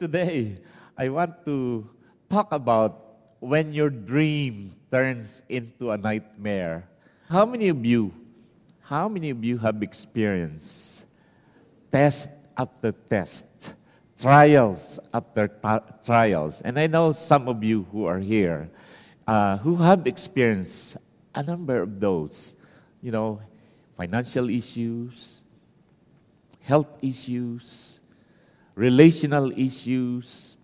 [0.00, 0.56] today
[0.96, 1.84] I want to
[2.32, 6.88] talk about when your dream turns into a nightmare.
[7.28, 8.10] How many of you,
[8.80, 11.04] how many of you have experienced
[11.92, 13.76] test after test,
[14.16, 16.62] trials after ta- trials?
[16.64, 18.70] And I know some of you who are here
[19.28, 20.96] uh, who have experienced
[21.34, 22.56] a number of those,
[23.02, 23.40] you know,
[24.00, 25.44] financial issues,
[26.64, 27.99] health issues,
[28.74, 30.56] relational issues,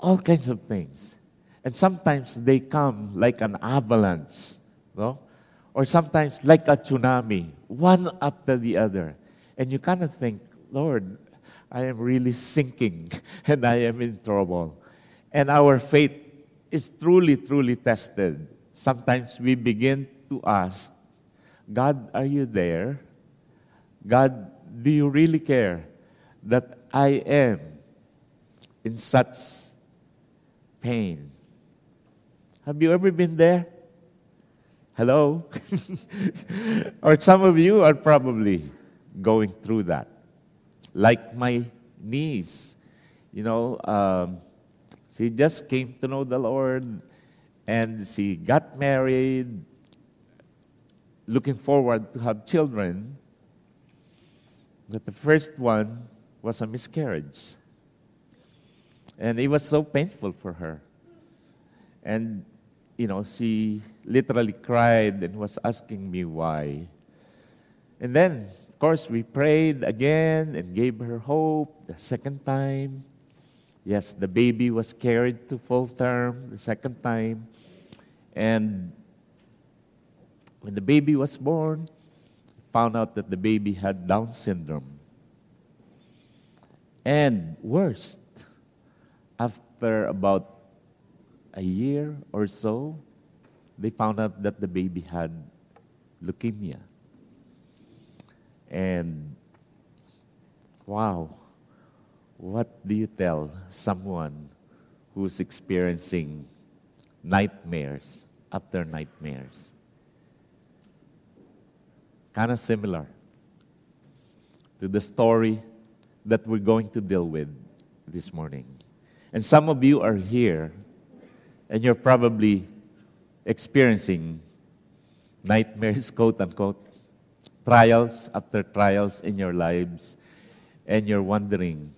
[0.00, 1.14] all kinds of things.
[1.64, 4.58] And sometimes they come like an avalanche,
[4.96, 5.18] no?
[5.74, 9.16] Or sometimes like a tsunami, one after the other.
[9.56, 11.18] And you kind of think, Lord,
[11.70, 13.10] I am really sinking
[13.46, 14.80] and I am in trouble.
[15.32, 16.12] And our faith
[16.70, 18.48] is truly, truly tested.
[18.72, 20.92] Sometimes we begin to ask,
[21.70, 23.00] God, are you there?
[24.06, 24.50] God,
[24.82, 25.84] do you really care
[26.44, 27.60] that I am
[28.84, 29.36] in such
[30.80, 31.30] pain?
[32.64, 33.66] Have you ever been there?
[34.96, 35.46] Hello?
[37.02, 38.68] or some of you are probably
[39.22, 40.08] going through that.
[40.94, 41.64] Like my
[42.02, 42.76] niece,
[43.32, 44.38] you know, um,
[45.16, 47.02] she just came to know the Lord
[47.66, 49.64] and she got married,
[51.26, 53.16] looking forward to have children.
[54.88, 56.08] But the first one
[56.48, 57.60] was a miscarriage.
[59.20, 60.80] And it was so painful for her.
[62.02, 62.42] And,
[62.96, 66.88] you know, she literally cried and was asking me why.
[68.00, 73.04] And then, of course, we prayed again and gave her hope the second time.
[73.84, 77.46] Yes, the baby was carried to full term the second time.
[78.32, 78.92] And
[80.60, 81.88] when the baby was born,
[82.72, 84.97] found out that the baby had Down syndrome.
[87.04, 88.18] And worst,
[89.38, 90.58] after about
[91.54, 92.98] a year or so,
[93.78, 95.30] they found out that the baby had
[96.22, 96.78] leukemia.
[98.70, 99.36] And
[100.86, 101.30] wow,
[102.36, 104.50] what do you tell someone
[105.14, 106.46] who's experiencing
[107.22, 109.70] nightmares after nightmares?
[112.32, 113.06] Kind of similar
[114.80, 115.62] to the story
[116.28, 117.48] that we're going to deal with
[118.06, 118.66] this morning.
[119.32, 120.72] And some of you are here
[121.68, 122.66] and you're probably
[123.44, 124.40] experiencing
[125.42, 126.76] nightmares, quote unquote,
[127.64, 130.16] trials after trials in your lives,
[130.86, 131.92] and you're wondering,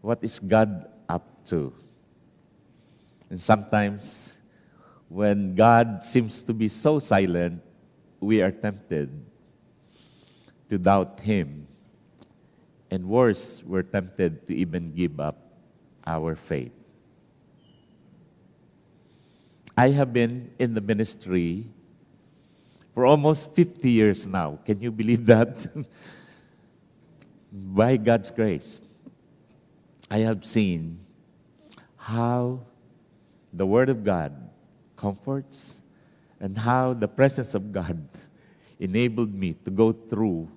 [0.00, 1.72] what is God up to?
[3.28, 4.36] And sometimes,
[5.08, 7.62] when God seems to be so silent,
[8.18, 9.08] we are tempted
[10.68, 11.66] to doubt Him.
[12.90, 15.38] And worse, we're tempted to even give up
[16.06, 16.72] our faith.
[19.76, 21.66] I have been in the ministry
[22.92, 24.58] for almost 50 years now.
[24.64, 25.66] Can you believe that?
[27.52, 28.82] By God's grace,
[30.10, 31.00] I have seen
[31.96, 32.60] how
[33.52, 34.34] the Word of God
[34.96, 35.80] comforts
[36.40, 38.08] and how the presence of God
[38.80, 40.48] enabled me to go through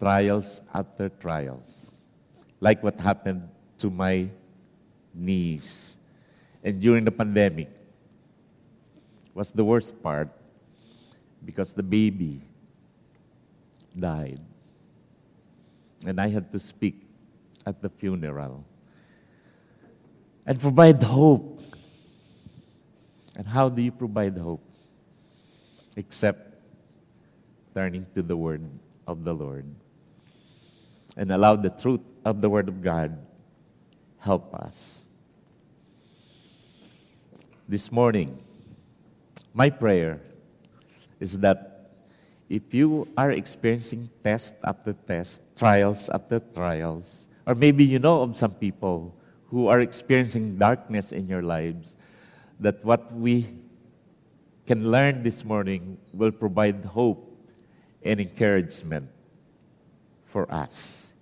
[0.00, 1.92] trials after trials,
[2.58, 4.28] like what happened to my
[5.14, 5.96] niece.
[6.64, 7.68] And during the pandemic,
[9.34, 10.28] was the worst part
[11.44, 12.40] because the baby
[13.96, 14.40] died.
[16.04, 17.06] And I had to speak
[17.66, 18.64] at the funeral
[20.46, 21.62] and provide hope.
[23.36, 24.64] And how do you provide hope?
[25.96, 26.56] Except
[27.74, 28.64] turning to the Word
[29.06, 29.66] of the Lord
[31.16, 33.18] and allow the truth of the Word of God
[34.18, 35.04] help us.
[37.68, 38.38] This morning,
[39.54, 40.20] my prayer
[41.18, 41.92] is that
[42.48, 48.36] if you are experiencing test after test, trials after trials, or maybe you know of
[48.36, 49.14] some people
[49.48, 51.96] who are experiencing darkness in your lives,
[52.58, 53.46] that what we
[54.66, 57.26] can learn this morning will provide hope
[58.02, 59.08] and encouragement
[60.30, 61.12] for us.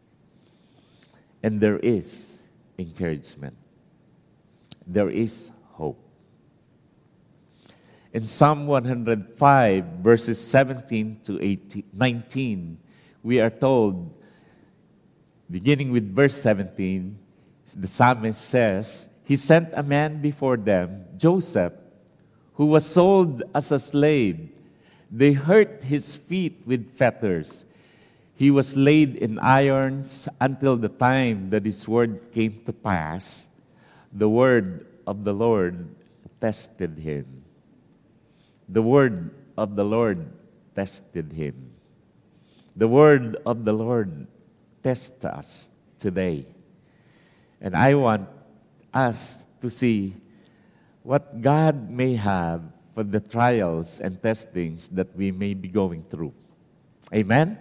[1.43, 2.43] And there is
[2.79, 3.57] encouragement,
[4.87, 5.99] there is hope.
[8.13, 12.79] In Psalm 105, verses 17 to 18, 19,
[13.23, 14.15] we are told,
[15.51, 17.19] beginning with verse 17,
[17.77, 21.73] the psalmist says, He sent a man before them, Joseph,
[22.55, 24.51] who was sold as a slave.
[25.11, 27.65] They hurt his feet with fetters.
[28.39, 33.51] He was laid in irons until the time that his word came to pass.
[34.15, 35.91] The word of the Lord
[36.39, 37.43] tested him.
[38.69, 40.31] The word of the Lord
[40.77, 41.75] tested him.
[42.79, 44.29] The word of the Lord
[44.87, 45.69] tests us
[45.99, 46.47] today.
[47.61, 48.29] And I want
[48.95, 50.15] us to see
[51.03, 52.63] what God may have
[52.95, 56.35] for the trials and testings that we may be going through.
[57.13, 57.59] Amen?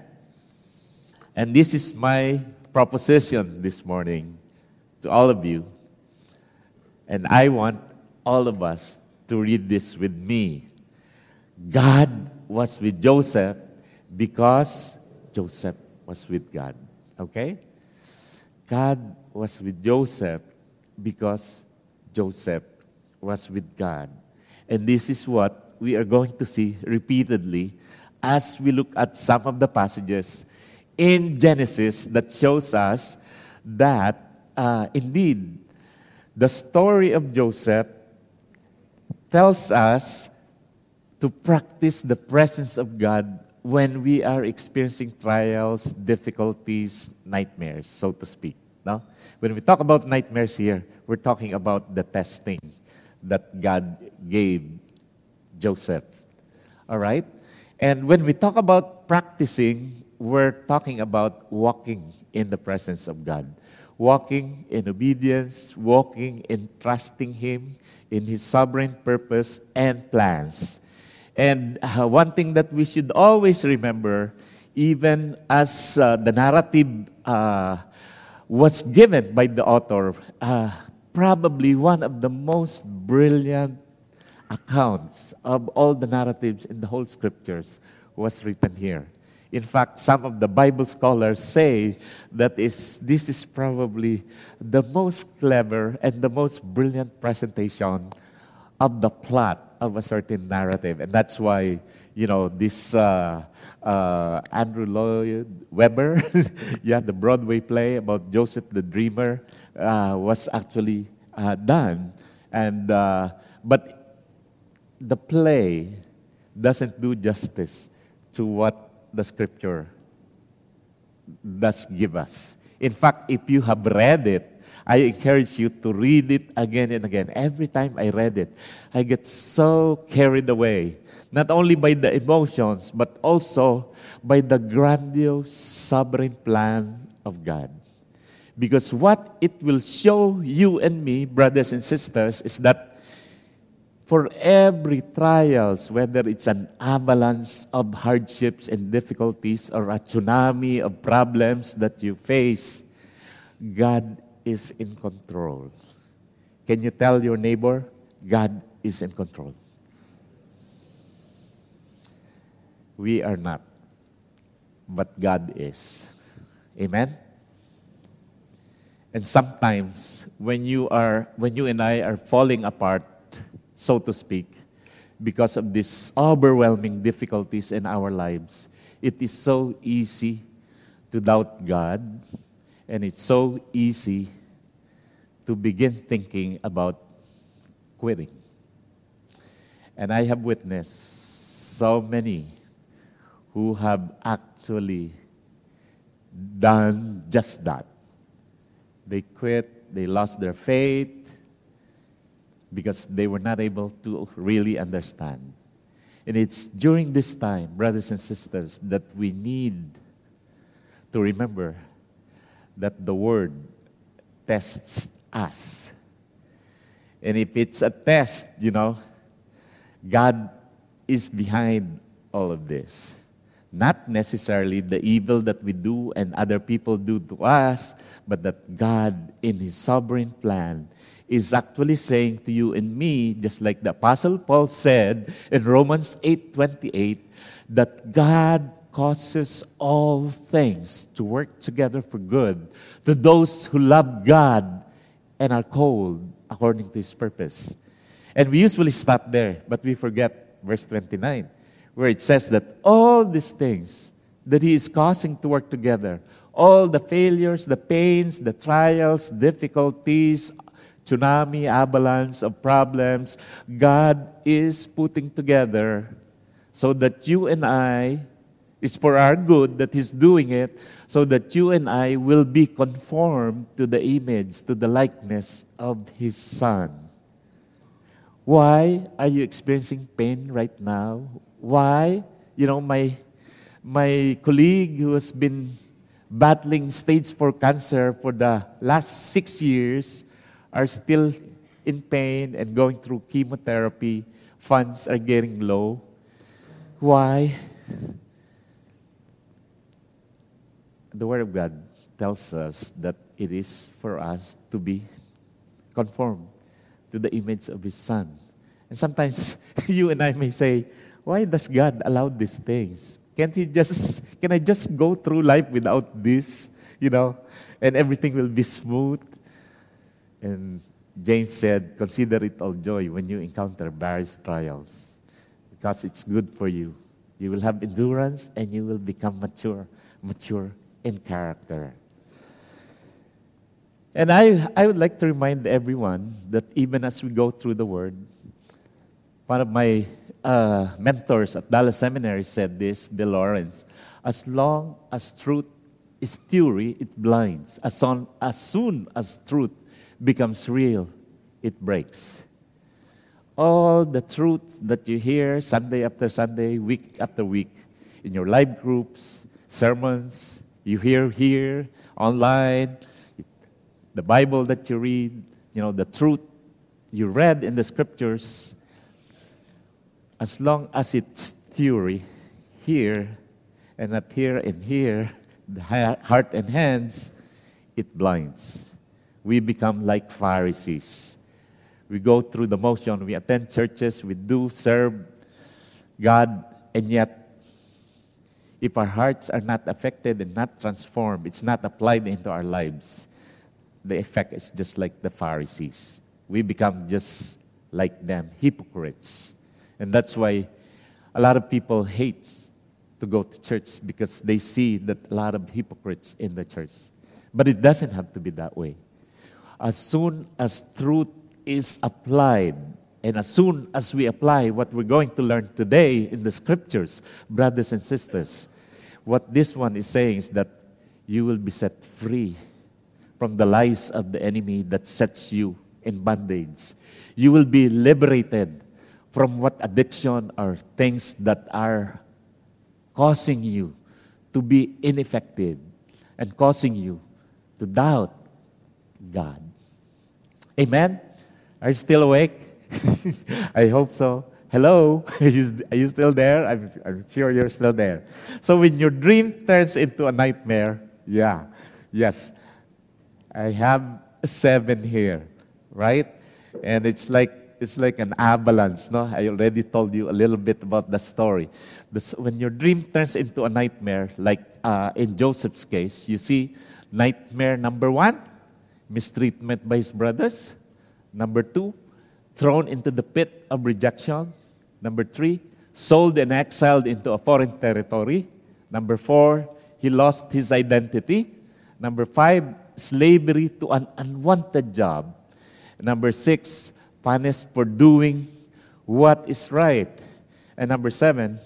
[1.37, 2.41] And this is my
[2.73, 4.39] proposition this morning
[5.03, 5.69] to all of you.
[7.07, 7.79] And I want
[8.25, 10.65] all of us to read this with me.
[11.69, 12.09] God
[12.47, 13.55] was with Joseph
[14.17, 14.97] because
[15.31, 15.75] Joseph
[16.07, 16.73] was with God.
[17.19, 17.59] Okay?
[18.65, 20.41] God was with Joseph
[20.99, 21.63] because
[22.13, 22.63] Joseph
[23.21, 24.09] was with God.
[24.67, 27.75] And this is what we are going to see repeatedly
[28.23, 30.43] as we look at some of the passages
[30.97, 33.17] in Genesis that shows us
[33.63, 34.17] that
[34.55, 35.59] uh, indeed
[36.35, 37.87] the story of Joseph
[39.29, 40.29] tells us
[41.19, 48.25] to practice the presence of God when we are experiencing trials, difficulties, nightmares, so to
[48.25, 48.55] speak.
[48.85, 49.01] No?
[49.39, 52.59] When we talk about nightmares here, we're talking about the testing
[53.23, 53.97] that God
[54.29, 54.63] gave
[55.59, 56.05] Joseph.
[56.87, 57.25] All right?
[57.79, 63.53] And when we talk about practicing, we're talking about walking in the presence of God.
[63.97, 67.75] Walking in obedience, walking in trusting Him
[68.11, 70.79] in His sovereign purpose and plans.
[71.35, 74.33] And uh, one thing that we should always remember,
[74.75, 77.77] even as uh, the narrative uh,
[78.47, 80.71] was given by the author, uh,
[81.13, 83.77] probably one of the most brilliant
[84.49, 87.79] accounts of all the narratives in the whole scriptures
[88.15, 89.07] was written here.
[89.51, 91.97] In fact, some of the Bible scholars say
[92.31, 94.23] that is, this is probably
[94.59, 98.11] the most clever and the most brilliant presentation
[98.79, 100.99] of the plot of a certain narrative.
[100.99, 101.79] And that's why,
[102.13, 103.45] you know, this uh,
[103.81, 106.21] uh, Andrew Lloyd Webber,
[106.83, 109.45] yeah, the Broadway play about Joseph the Dreamer
[109.77, 112.11] uh, was actually uh, done.
[112.51, 113.29] And, uh,
[113.63, 114.17] but
[114.99, 115.95] the play
[116.59, 117.89] doesn't do justice
[118.33, 118.86] to what
[119.17, 119.89] the scripture
[121.41, 122.55] does give us.
[122.79, 124.45] In fact, if you have read it,
[124.85, 127.33] I encourage you to read it again and again.
[127.33, 128.53] Every time I read it,
[128.93, 131.01] I get so carried away,
[131.33, 133.91] not only by the emotions, but also
[134.23, 137.73] by the grandiose sovereign plan of God.
[138.57, 142.96] Because what it will show you and me, brothers and sisters, is that
[144.07, 151.03] for every trials, whether it's an avalanche of hardships and difficulties or a tsunami of
[151.03, 152.87] problems that you face,
[153.59, 155.75] God is in control.
[156.65, 157.83] Can you tell your neighbor,
[158.23, 159.53] God is in control?
[162.95, 163.59] We are not,
[164.87, 166.09] but God is.
[166.79, 167.11] Amen?
[169.13, 173.03] And sometimes when you are when you and I are falling apart,
[173.77, 174.51] so to speak,
[175.21, 178.67] because of these overwhelming difficulties in our lives,
[179.01, 180.41] it is so easy
[181.11, 182.01] to doubt God,
[182.89, 184.27] and it's so easy
[185.45, 186.99] to begin thinking about
[187.97, 188.31] quitting.
[189.95, 192.47] And I have witnessed so many
[193.53, 195.11] who have actually
[196.59, 197.85] done just that.
[199.05, 201.16] They quit, they lost their faith
[202.73, 205.53] because they were not able to really understand.
[206.25, 209.97] And it's during this time, brothers and sisters, that we need
[211.13, 211.75] to remember
[212.75, 213.53] that the Word
[214.45, 215.91] tests us.
[217.21, 218.97] And if it's a test, you know,
[220.07, 220.49] God
[221.07, 221.99] is behind
[222.31, 223.15] all of this.
[223.71, 227.95] Not necessarily the evil that we do and other people do to us,
[228.27, 230.87] but that God, in His sovereign plan,
[231.27, 236.15] is actually saying to you and me, just like the Apostle Paul said in Romans
[236.23, 237.19] 8:28,
[237.69, 242.67] that God causes all things to work together for good
[243.05, 244.83] to those who love God
[245.37, 247.75] and are called according to his purpose.
[248.35, 251.49] And we usually stop there, but we forget verse 29,
[251.93, 254.13] where it says that all these things
[254.45, 256.21] that he is causing to work together,
[256.53, 260.51] all the failures, the pains, the trials, difficulties,
[261.07, 266.11] tsunami, avalanche of problems, God is putting together
[266.75, 268.27] so that you and I
[268.77, 270.77] It's for our good that He's doing it
[271.09, 276.05] so that you and I will be conformed to the image, to the likeness of
[276.17, 276.93] His Son.
[278.45, 281.25] Why are you experiencing pain right now?
[281.59, 282.23] Why?
[282.55, 283.17] You know, my,
[283.83, 285.75] my colleague who has been
[286.29, 290.23] battling stage 4 cancer for the last six years
[290.71, 291.33] are still
[291.85, 294.25] in pain and going through chemotherapy.
[294.57, 296.01] Funds are getting low.
[296.99, 297.55] Why?
[301.17, 301.73] the Word of God
[302.17, 305.01] tells us that it is for us to be
[305.93, 306.47] conformed
[307.11, 308.37] to the image of His Son.
[308.89, 309.57] And sometimes
[309.87, 310.85] you and I may say,
[311.23, 313.19] why does God allow these things?
[313.35, 316.69] Can't He just, can I just go through life without this,
[316.99, 317.37] you know,
[317.81, 319.21] and everything will be smooth?
[320.41, 320.81] And
[321.21, 325.07] James said, consider it all joy when you encounter various trials
[325.71, 326.95] because it's good for you.
[327.39, 329.87] You will have endurance and you will become mature,
[330.21, 330.71] mature
[331.03, 331.93] in character.
[334.13, 337.85] And I, I would like to remind everyone that even as we go through the
[337.85, 338.17] Word,
[339.45, 340.05] one of my
[340.43, 343.85] uh, mentors at Dallas Seminary said this, Bill Lawrence
[344.27, 345.65] as long as truth
[346.19, 347.77] is theory, it blinds.
[347.77, 349.71] As, on, as soon as truth
[350.23, 351.09] becomes real,
[351.61, 352.43] it breaks.
[353.55, 357.73] All the truths that you hear Sunday after Sunday, week after week,
[358.23, 362.97] in your life groups, sermons, you hear here, online,
[364.13, 365.43] the Bible that you read,
[365.73, 366.39] you know, the truth
[367.11, 368.75] you read in the scriptures,
[370.39, 372.23] as long as it's theory
[372.85, 373.37] here
[373.97, 375.31] and not here and here,
[375.67, 377.31] the heart and hands,
[377.95, 378.86] it blinds.
[379.43, 381.37] We become like Pharisees.
[382.09, 385.25] We go through the motion, we attend churches, we do serve
[386.19, 386.63] God,
[386.93, 387.47] and yet
[388.79, 393.27] if our hearts are not affected and not transformed, it's not applied into our lives,
[394.05, 396.21] the effect is just like the Pharisees.
[396.47, 397.57] We become just
[397.91, 399.55] like them, hypocrites.
[399.99, 400.67] And that's why
[401.33, 402.49] a lot of people hate
[403.19, 406.93] to go to church because they see that a lot of hypocrites in the church.
[407.53, 408.95] But it doesn't have to be that way.
[409.79, 411.27] As soon as truth
[411.65, 412.75] is applied,
[413.23, 417.21] and as soon as we apply what we're going to learn today in the scriptures,
[417.49, 418.67] brothers and sisters,
[419.23, 420.67] what this one is saying is that
[421.25, 422.55] you will be set free
[423.37, 426.93] from the lies of the enemy that sets you in bondage.
[427.35, 428.81] You will be liberated
[429.31, 432.19] from what addiction or things that are
[433.13, 433.93] causing you
[434.53, 435.77] to be ineffective
[436.37, 437.19] and causing you
[437.77, 438.33] to doubt
[439.31, 439.66] God.
[440.79, 441.19] Amen?
[441.81, 442.61] Are you still awake?
[443.75, 444.45] I hope so.
[444.69, 445.25] Hello?
[445.41, 446.67] Are you, are you still there?
[446.67, 448.25] I'm, I'm sure you're still there.
[448.61, 451.67] So when your dream turns into a nightmare, yeah,
[452.11, 452.51] yes.
[453.55, 455.47] I have seven here,
[455.91, 456.27] right?
[456.83, 459.29] And it's like it's like an avalanche, no?
[459.33, 461.69] I already told you a little bit about the story.
[462.11, 466.75] This, when your dream turns into a nightmare, like uh, in Joseph's case, you see
[467.11, 468.41] nightmare number one,
[469.09, 470.73] mistreatment by his brothers.
[471.33, 471.93] Number two,
[472.55, 474.53] thrown into the pit of rejection.
[475.01, 475.59] Number three,
[475.93, 478.47] sold and exiled into a foreign territory.
[478.89, 481.49] Number four, he lost his identity.
[481.99, 485.33] Number five, slavery to an unwanted job.
[485.99, 486.91] Number six,
[487.23, 488.47] punished for doing
[489.05, 490.09] what is right.
[490.77, 491.59] And number seven,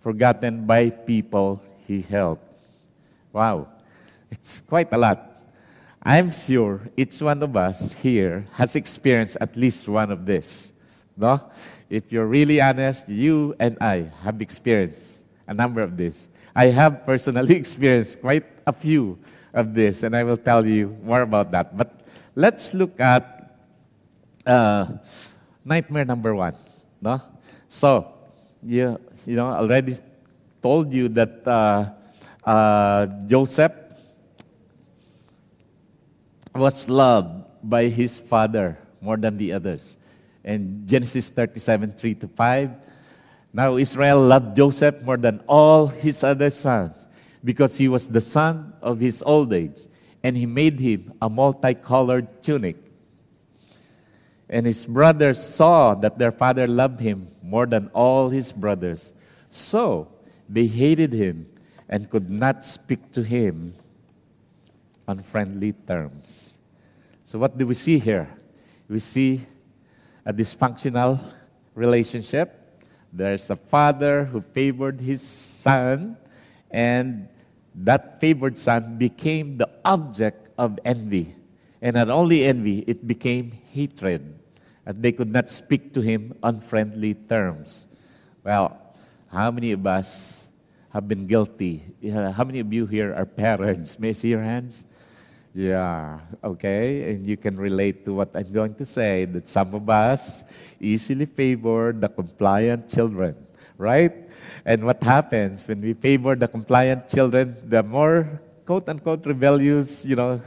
[0.00, 2.42] forgotten by people he helped.
[3.32, 3.68] Wow,
[4.30, 5.35] it's quite a lot.
[6.06, 10.70] I'm sure each one of us here has experienced at least one of this.
[11.16, 11.50] No?
[11.90, 16.28] If you're really honest, you and I have experienced a number of this.
[16.54, 19.18] I have personally experienced quite a few
[19.52, 21.76] of this, and I will tell you more about that.
[21.76, 23.58] But let's look at
[24.46, 24.86] uh,
[25.64, 26.54] nightmare number one.
[27.02, 27.20] No?
[27.68, 28.14] So,
[28.62, 29.98] you, you know, already
[30.62, 31.90] told you that uh,
[32.48, 33.72] uh, Joseph
[36.56, 39.98] was loved by his father more than the others.
[40.44, 42.70] And Genesis 37, 3 to 5.
[43.52, 47.08] Now Israel loved Joseph more than all his other sons
[47.42, 49.86] because he was the son of his old age,
[50.22, 52.76] and he made him a multicolored tunic.
[54.48, 59.14] And his brothers saw that their father loved him more than all his brothers.
[59.50, 60.08] So
[60.48, 61.46] they hated him
[61.88, 63.74] and could not speak to him
[65.08, 66.45] on friendly terms.
[67.26, 68.30] So, what do we see here?
[68.88, 69.40] We see
[70.24, 71.18] a dysfunctional
[71.74, 72.86] relationship.
[73.12, 76.18] There's a father who favored his son,
[76.70, 77.26] And
[77.74, 81.34] that favored son became the object of envy.
[81.82, 84.38] And not only envy, it became hatred.
[84.86, 87.88] And they could not speak to him on friendly terms.
[88.44, 88.78] Well,
[89.32, 90.46] how many of us
[90.90, 91.82] have been guilty?
[92.08, 93.98] How many of you here are parents?
[93.98, 94.86] May I see your hands?
[95.56, 97.16] Yeah, okay.
[97.16, 100.44] And you can relate to what I'm going to say that some of us
[100.78, 103.34] easily favor the compliant children,
[103.78, 104.12] right?
[104.66, 108.28] And what happens when we favor the compliant children, the more
[108.66, 110.42] quote unquote rebellious, you know,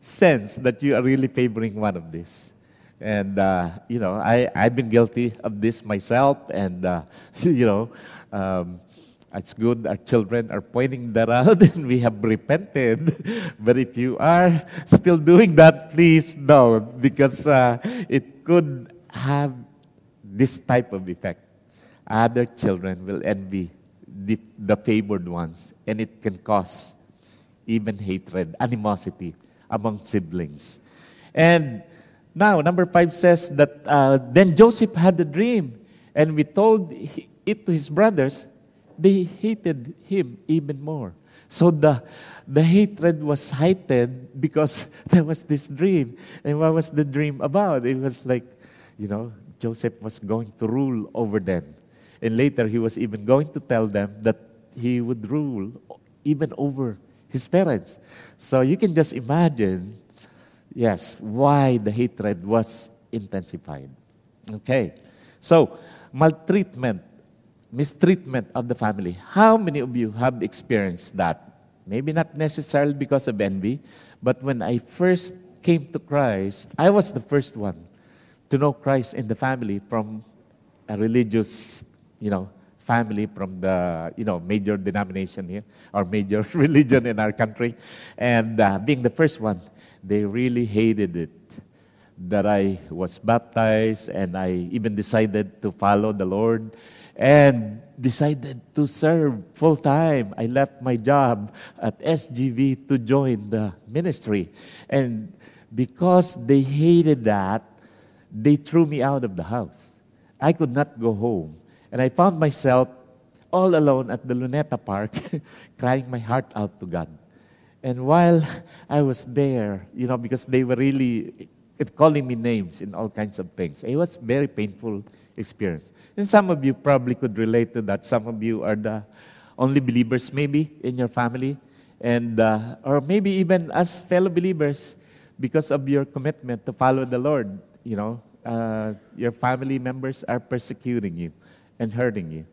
[0.00, 2.52] sense that you are really favoring one of these.
[3.00, 6.36] And, uh, you know, I, I've been guilty of this myself.
[6.52, 7.02] And, uh,
[7.40, 7.90] you know,
[8.30, 8.80] um,
[9.34, 13.16] it's good our children are pointing that out and we have repented.
[13.58, 19.54] but if you are still doing that, please don't, because uh, it could have
[20.24, 21.40] this type of effect.
[22.06, 23.70] Other children will envy
[24.06, 26.94] the, the favored ones, and it can cause
[27.66, 29.34] even hatred, animosity
[29.70, 30.80] among siblings.
[31.34, 31.82] And
[32.34, 35.80] now, number five says that uh, then Joseph had a dream,
[36.14, 36.92] and we told
[37.46, 38.46] it to his brothers.
[38.98, 41.14] They hated him even more.
[41.48, 42.02] So the,
[42.48, 46.16] the hatred was heightened because there was this dream.
[46.44, 47.86] And what was the dream about?
[47.86, 48.44] It was like,
[48.98, 51.74] you know, Joseph was going to rule over them.
[52.20, 54.38] And later he was even going to tell them that
[54.78, 55.72] he would rule
[56.24, 57.98] even over his parents.
[58.38, 60.02] So you can just imagine
[60.74, 63.90] Yes, why the hatred was intensified.
[64.50, 64.94] Okay.
[65.40, 65.78] So,
[66.12, 67.02] maltreatment,
[67.72, 69.16] mistreatment of the family.
[69.32, 71.64] How many of you have experienced that?
[71.86, 73.80] Maybe not necessarily because of envy,
[74.22, 77.88] but when I first came to Christ, I was the first one
[78.50, 80.22] to know Christ in the family from
[80.88, 81.82] a religious,
[82.20, 85.64] you know, family from the you know major denomination here
[85.94, 87.74] or major religion in our country,
[88.18, 89.60] and uh, being the first one,
[90.04, 91.30] they really hated it
[92.28, 96.76] that I was baptized and I even decided to follow the Lord
[97.16, 100.34] and decided to serve full time.
[100.36, 104.50] I left my job at SGV to join the ministry.
[104.88, 105.32] And
[105.74, 107.62] because they hated that,
[108.32, 109.78] they threw me out of the house.
[110.40, 111.56] I could not go home.
[111.92, 112.88] And I found myself
[113.52, 115.12] all alone at the Luneta Park,
[115.78, 117.08] crying my heart out to God.
[117.82, 118.42] And while
[118.90, 121.48] I was there, you know, because they were really
[121.94, 125.04] calling me names and all kinds of things, it was very painful
[125.36, 125.92] experience.
[126.16, 128.04] And some of you probably could relate to that.
[128.04, 129.04] Some of you are the
[129.58, 131.56] only believers, maybe, in your family,
[132.00, 134.96] and uh, or maybe even as fellow believers,
[135.40, 137.58] because of your commitment to follow the Lord.
[137.84, 141.32] You know, uh, your family members are persecuting you
[141.78, 142.46] and hurting you.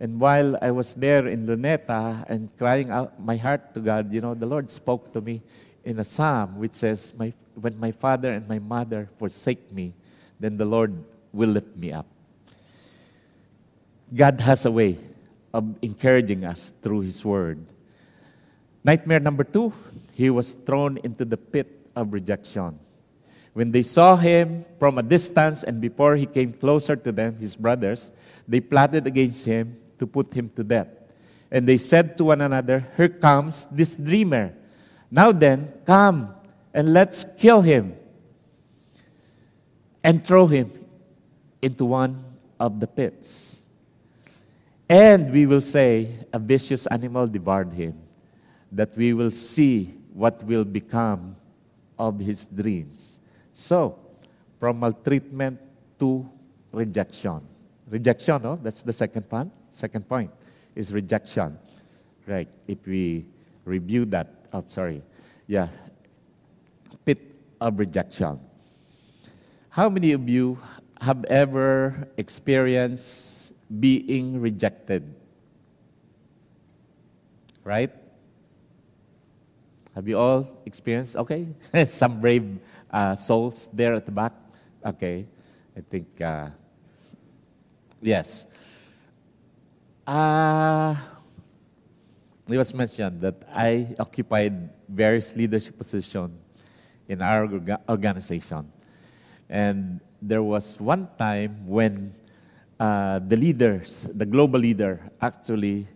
[0.00, 4.20] And while I was there in Luneta and crying out my heart to God, you
[4.20, 5.42] know, the Lord spoke to me
[5.84, 9.92] in a psalm which says, my, When my father and my mother forsake me,
[10.38, 10.96] then the Lord
[11.32, 12.06] will lift me up.
[14.14, 14.98] God has a way
[15.52, 17.64] of encouraging us through His Word.
[18.82, 19.72] Nightmare number two,
[20.14, 22.78] he was thrown into the pit of rejection.
[23.52, 27.56] When they saw him from a distance and before he came closer to them, his
[27.56, 28.12] brothers,
[28.46, 30.88] they plotted against him to put him to death.
[31.50, 34.54] And they said to one another, Here comes this dreamer.
[35.10, 36.34] Now then, come
[36.72, 37.96] and let's kill him
[40.04, 40.70] and throw him
[41.60, 42.24] into one
[42.58, 43.59] of the pits.
[44.90, 47.94] And we will say, A vicious animal devoured him,
[48.72, 51.36] that we will see what will become
[51.96, 53.20] of his dreams.
[53.54, 53.96] So,
[54.58, 55.60] from maltreatment
[56.00, 56.28] to
[56.72, 57.40] rejection.
[57.88, 58.56] Rejection, no?
[58.56, 59.46] That's the second part.
[59.70, 60.32] Second point
[60.74, 61.56] is rejection.
[62.26, 62.48] Right.
[62.66, 63.26] If we
[63.64, 65.02] review that, oh, sorry.
[65.46, 65.68] Yeah.
[67.04, 67.20] Pit
[67.60, 68.40] of rejection.
[69.68, 70.58] How many of you
[71.00, 73.39] have ever experienced
[73.78, 75.14] being rejected?
[77.62, 77.92] Right?
[79.94, 81.16] Have you all experienced?
[81.16, 81.46] Okay.
[81.86, 82.58] Some brave
[82.90, 84.32] uh, souls there at the back.
[84.84, 85.26] Okay.
[85.76, 86.50] I think, uh,
[88.00, 88.46] yes.
[90.06, 90.94] Uh,
[92.48, 96.32] it was mentioned that I occupied various leadership positions
[97.08, 97.48] in our
[97.88, 98.72] organization.
[99.48, 102.14] And there was one time when
[102.80, 105.86] uh, the leaders, the global leader, actually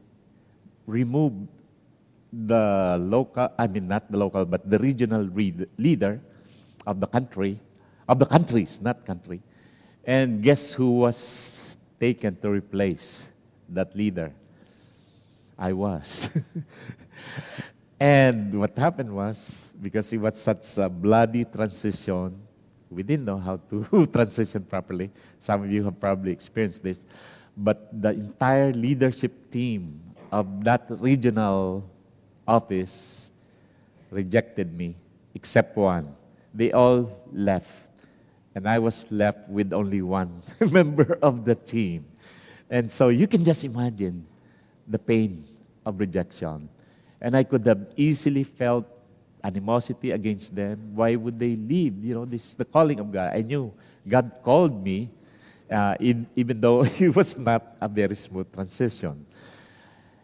[0.86, 1.48] removed
[2.30, 5.24] the local, I mean, not the local, but the regional
[5.78, 6.20] leader
[6.86, 7.58] of the country,
[8.06, 9.40] of the countries, not country.
[10.04, 13.24] And guess who was taken to replace
[13.70, 14.32] that leader.
[15.58, 16.28] I was.
[18.00, 22.43] and what happened was, because it was such a bloody transition,
[22.94, 25.10] we didn't know how to transition properly.
[25.38, 27.04] Some of you have probably experienced this.
[27.56, 30.00] But the entire leadership team
[30.32, 31.84] of that regional
[32.46, 33.30] office
[34.10, 34.96] rejected me,
[35.34, 36.14] except one.
[36.52, 37.90] They all left.
[38.54, 42.06] And I was left with only one member of the team.
[42.70, 44.26] And so you can just imagine
[44.86, 45.44] the pain
[45.84, 46.68] of rejection.
[47.20, 48.86] And I could have easily felt
[49.44, 50.96] animosity against them.
[50.96, 52.02] Why would they leave?
[52.02, 53.36] You know, this is the calling of God.
[53.36, 53.72] I knew
[54.08, 55.10] God called me,
[55.70, 59.26] uh, in, even though it was not a very smooth transition.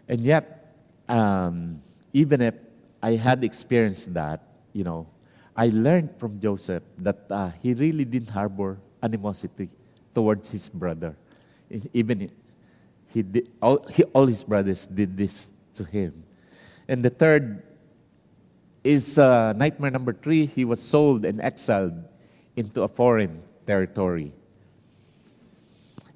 [0.09, 0.75] And yet,
[1.07, 2.55] um, even if
[3.03, 4.41] I had experienced that,
[4.73, 5.07] you know,
[5.55, 9.69] I learned from Joseph that uh, he really didn't harbor animosity
[10.15, 11.15] towards his brother.
[11.93, 12.31] Even
[13.13, 16.25] he did, all, he, all his brothers did this to him.
[16.89, 17.63] And the third
[18.83, 20.47] is uh, nightmare number three.
[20.47, 22.05] He was sold and exiled
[22.57, 24.33] into a foreign territory.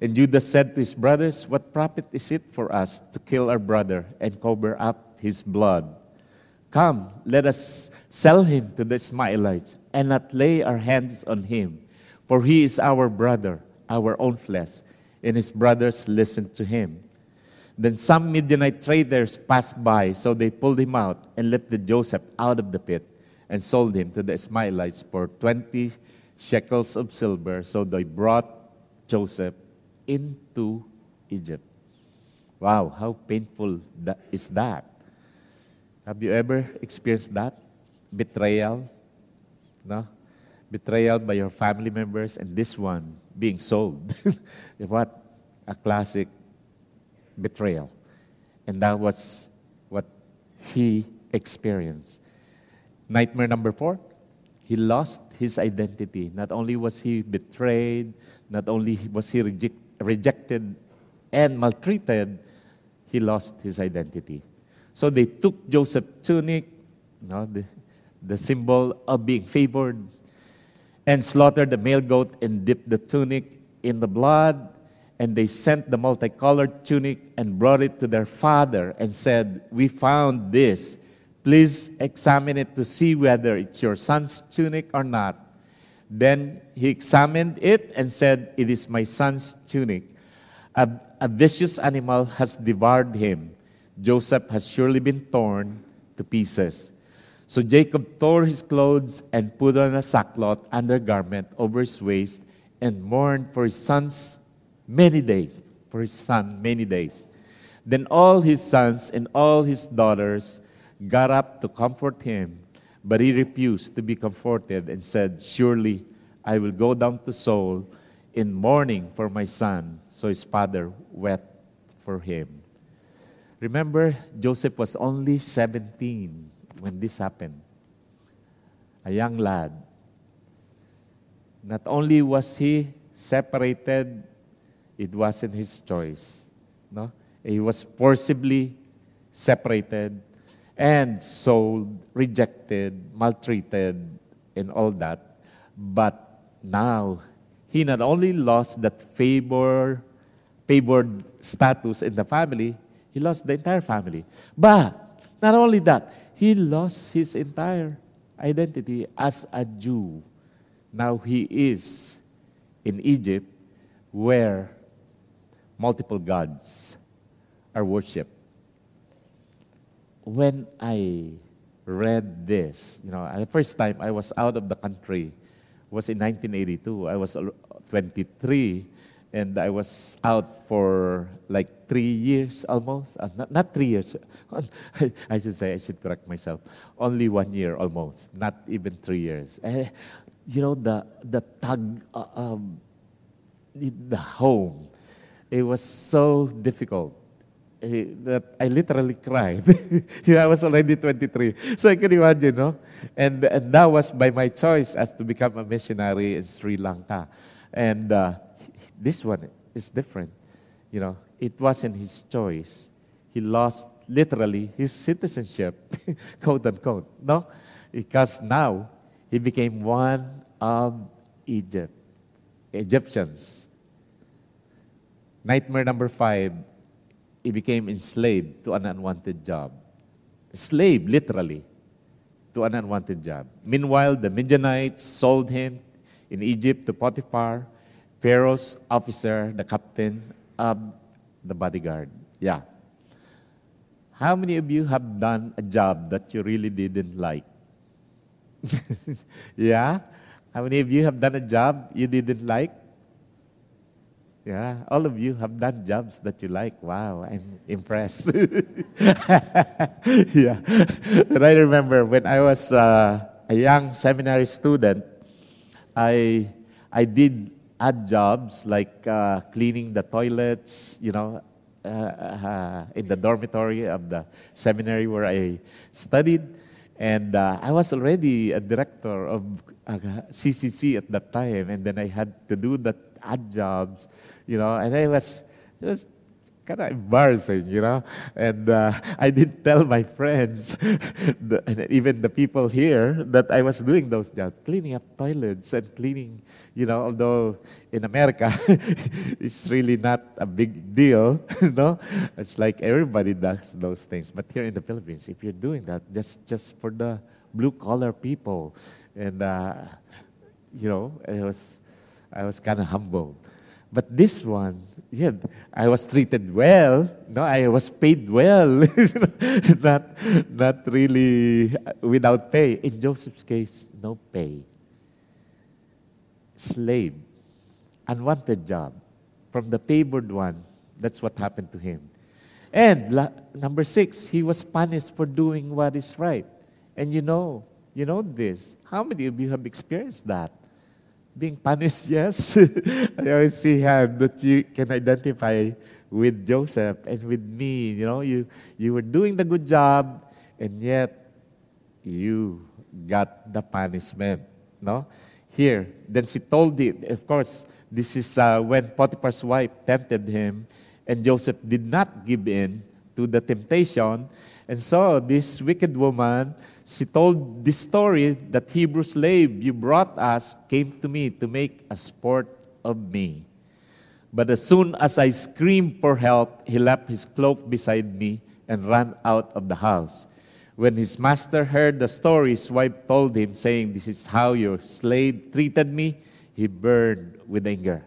[0.01, 3.59] And Judas said to his brothers, What profit is it for us to kill our
[3.59, 5.95] brother and cover up his blood?
[6.71, 11.79] Come, let us sell him to the Ishmaelites and not lay our hands on him,
[12.27, 14.83] for he is our brother, our own flesh.
[15.23, 17.04] And his brothers listened to him.
[17.77, 22.59] Then some Midianite traders passed by, so they pulled him out and lifted Joseph out
[22.59, 23.03] of the pit
[23.49, 25.91] and sold him to the Ishmaelites for 20
[26.37, 27.63] shekels of silver.
[27.63, 28.47] So they brought
[29.07, 29.53] Joseph
[30.07, 30.85] into
[31.29, 31.63] Egypt.
[32.59, 34.85] Wow, how painful that is that?
[36.07, 37.59] Have you ever experienced that?
[38.15, 38.87] Betrayal?
[39.83, 40.07] No?
[40.71, 44.15] Betrayal by your family members and this one being sold.
[44.77, 45.11] what
[45.67, 46.29] a classic
[47.39, 47.91] betrayal.
[48.67, 49.49] And that was
[49.89, 50.05] what
[50.73, 52.21] he experienced.
[53.07, 53.99] Nightmare number four,
[54.63, 56.31] he lost his identity.
[56.33, 58.13] Not only was he betrayed,
[58.49, 60.75] not only was he reject, rejected
[61.31, 62.39] and maltreated,
[63.11, 64.41] he lost his identity.
[64.93, 66.65] So they took Joseph's tunic,
[67.21, 67.65] you know, the,
[68.23, 70.01] the symbol of being favored,
[71.05, 74.74] and slaughtered the male goat and dipped the tunic in the blood
[75.19, 79.87] and they sent the multicolored tunic and brought it to their father and said, We
[79.87, 80.97] found this.
[81.43, 85.39] Please examine it to see whether it's your son's tunic or not.
[86.09, 90.03] Then he examined it and said, It is my son's tunic.
[90.75, 90.89] A,
[91.21, 93.55] a vicious animal has devoured him.
[94.01, 95.83] Joseph has surely been torn
[96.17, 96.91] to pieces.
[97.47, 102.41] So Jacob tore his clothes and put on a sackcloth undergarment over his waist
[102.81, 104.41] and mourned for his son's
[104.87, 107.27] many days, for his son, many days.
[107.85, 110.61] Then all his sons and all his daughters
[111.07, 112.59] got up to comfort him,
[113.03, 116.05] but he refused to be comforted and said, Surely
[116.43, 117.87] I will go down to Sheol
[118.33, 119.99] in mourning for my son.
[120.09, 121.55] So his father wept
[122.03, 122.61] for him.
[123.59, 127.61] Remember, Joseph was only 17 when this happened.
[129.05, 129.71] A young lad.
[131.63, 134.23] Not only was he separated
[134.97, 136.49] it wasn't his choice.
[136.91, 137.11] No?
[137.43, 138.75] He was forcibly
[139.33, 140.21] separated
[140.77, 143.95] and sold, rejected, maltreated,
[144.55, 145.37] and all that.
[145.77, 147.19] But now,
[147.69, 150.01] he not only lost that favor,
[150.67, 152.77] favored status in the family,
[153.13, 154.25] he lost the entire family.
[154.57, 157.97] But not only that, he lost his entire
[158.39, 160.23] identity as a Jew.
[160.91, 162.17] Now he is
[162.83, 163.47] in Egypt
[164.11, 164.74] where
[165.77, 166.97] multiple gods
[167.73, 168.31] are worshipped.
[170.23, 171.33] When I
[171.85, 175.31] read this, you know, the first time I was out of the country
[175.91, 177.07] was in 1982.
[177.07, 177.37] I was
[177.89, 178.85] 23
[179.33, 183.17] and I was out for like three years almost.
[183.19, 184.15] Uh, not, not three years.
[185.29, 186.61] I should say, I should correct myself.
[186.97, 189.59] Only one year almost, not even three years.
[189.63, 189.85] Uh,
[190.47, 192.79] you know, the, the tug, uh, um,
[193.75, 194.87] the home,
[195.49, 197.13] it was so difficult
[197.81, 199.63] that I literally cried.
[200.27, 201.77] I was already 23.
[201.77, 202.75] So I can imagine, no?
[203.15, 207.27] And, and that was by my choice as to become a missionary in Sri Lanka.
[207.73, 208.33] And uh,
[208.99, 210.31] this one is different.
[210.91, 212.89] You know, it wasn't his choice.
[213.33, 215.75] He lost literally his citizenship,
[216.41, 217.47] quote unquote, no?
[217.91, 218.89] Because now
[219.29, 221.07] he became one of
[221.45, 221.93] Egypt,
[222.71, 223.64] Egyptians.
[225.45, 226.57] Nightmare number five
[227.45, 229.71] he became enslaved to an unwanted job.
[230.51, 231.61] Slave, literally,
[232.55, 233.45] to an unwanted job.
[233.63, 235.77] Meanwhile, the Midianites sold him
[236.31, 237.67] in Egypt to Potiphar,
[238.19, 240.81] Pharaoh's officer, the captain of
[241.43, 242.09] the bodyguard.
[242.39, 242.61] Yeah.
[244.13, 247.45] How many of you have done a job that you really didn't like?
[249.55, 249.99] yeah?
[250.51, 252.71] How many of you have done a job you didn't like?
[254.45, 256.77] Yeah, all of you have done jobs that you like.
[256.77, 258.29] Wow, I'm impressed.
[260.37, 260.61] yeah.
[261.33, 265.03] And I remember when I was uh, a young seminary student,
[265.97, 266.53] I,
[266.93, 271.41] I did odd jobs like uh, cleaning the toilets, you know,
[271.83, 275.59] uh, uh, in the dormitory of the seminary where I
[275.91, 276.43] studied.
[276.99, 279.41] And uh, I was already a director of
[280.29, 282.93] CCC uh, at that time, and then I had to do the
[283.25, 284.07] odd jobs,
[284.45, 285.41] you know, and I was,
[285.81, 286.07] just
[286.65, 288.03] kind of embarrassing, you know.
[288.35, 290.73] And uh, I didn't tell my friends,
[291.39, 295.95] the, even the people here, that I was doing those jobs, cleaning up toilets and
[295.95, 296.41] cleaning,
[296.73, 297.57] you know, although
[297.91, 298.51] in America,
[299.39, 301.99] it's really not a big deal, you know.
[302.35, 304.31] It's like everybody does those things.
[304.31, 307.21] But here in the Philippines, if you're doing that, just, just for the
[307.53, 308.75] blue collar people,
[309.15, 309.75] and, uh,
[310.73, 311.79] you know, it was,
[312.35, 313.35] I was kind of humbled.
[313.91, 315.31] But this one, yeah,
[315.73, 317.09] I was treated well.
[317.29, 318.67] No, I was paid well.
[319.79, 320.03] not,
[320.49, 322.73] not really uh, without pay.
[322.83, 324.59] In Joseph's case, no pay.
[326.57, 327.15] Slave,
[328.05, 328.93] unwanted job.
[329.51, 330.65] From the favored one,
[330.99, 332.09] that's what happened to him.
[332.73, 336.45] And la, number six, he was punished for doing what is right.
[336.97, 338.75] And you know, you know this.
[338.83, 340.51] How many of you have experienced that?
[341.37, 342.57] Being punished, yes.
[342.57, 345.71] I always see him, but you can identify
[346.09, 347.91] with Joseph and with me.
[347.91, 350.23] You know, you, you were doing the good job,
[350.59, 351.31] and yet
[352.03, 352.65] you
[353.07, 354.41] got the punishment.
[354.81, 355.05] No?
[355.49, 360.67] Here, then she told him, of course, this is uh, when Potiphar's wife tempted him,
[361.07, 362.83] and Joseph did not give in
[363.15, 364.27] to the temptation.
[364.67, 370.55] And so this wicked woman she told this story that Hebrew slave you brought us
[370.69, 372.47] came to me to make a sport
[372.83, 373.45] of me.
[374.31, 378.87] But as soon as I screamed for help, he left his cloak beside me and
[378.87, 380.27] ran out of the house.
[380.75, 384.79] When his master heard the story, his wife told him, saying, This is how your
[384.81, 386.19] slave treated me.
[386.53, 388.05] He burned with anger.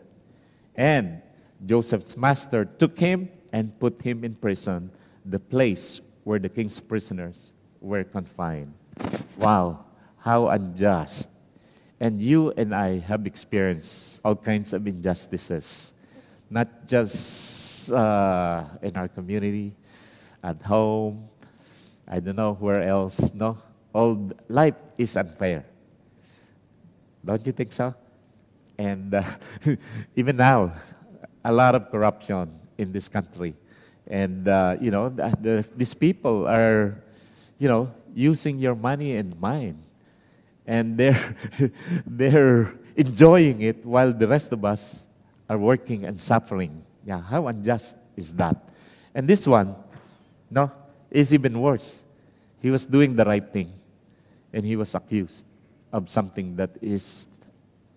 [0.76, 1.22] And
[1.64, 4.90] Joseph's master took him and put him in prison,
[5.24, 8.74] the place where the king's prisoners were confined.
[9.36, 9.84] Wow,
[10.18, 11.28] how unjust.
[12.00, 15.92] And you and I have experienced all kinds of injustices,
[16.48, 19.74] not just uh, in our community,
[20.42, 21.28] at home,
[22.06, 23.58] I don't know where else, no?
[23.92, 25.64] All life is unfair.
[27.24, 27.94] Don't you think so?
[28.78, 29.22] And uh,
[30.16, 30.72] even now,
[31.44, 33.54] a lot of corruption in this country.
[34.06, 36.96] And, uh, you know, the, the, these people are
[37.58, 39.78] you know, using your money and mine.
[40.66, 41.36] And they're,
[42.06, 45.06] they're enjoying it while the rest of us
[45.48, 46.82] are working and suffering.
[47.04, 48.56] Yeah, how unjust is that?
[49.14, 49.74] And this one,
[50.50, 50.70] no,
[51.10, 51.98] is even worse.
[52.60, 53.72] He was doing the right thing,
[54.52, 55.46] and he was accused
[55.92, 57.28] of something that is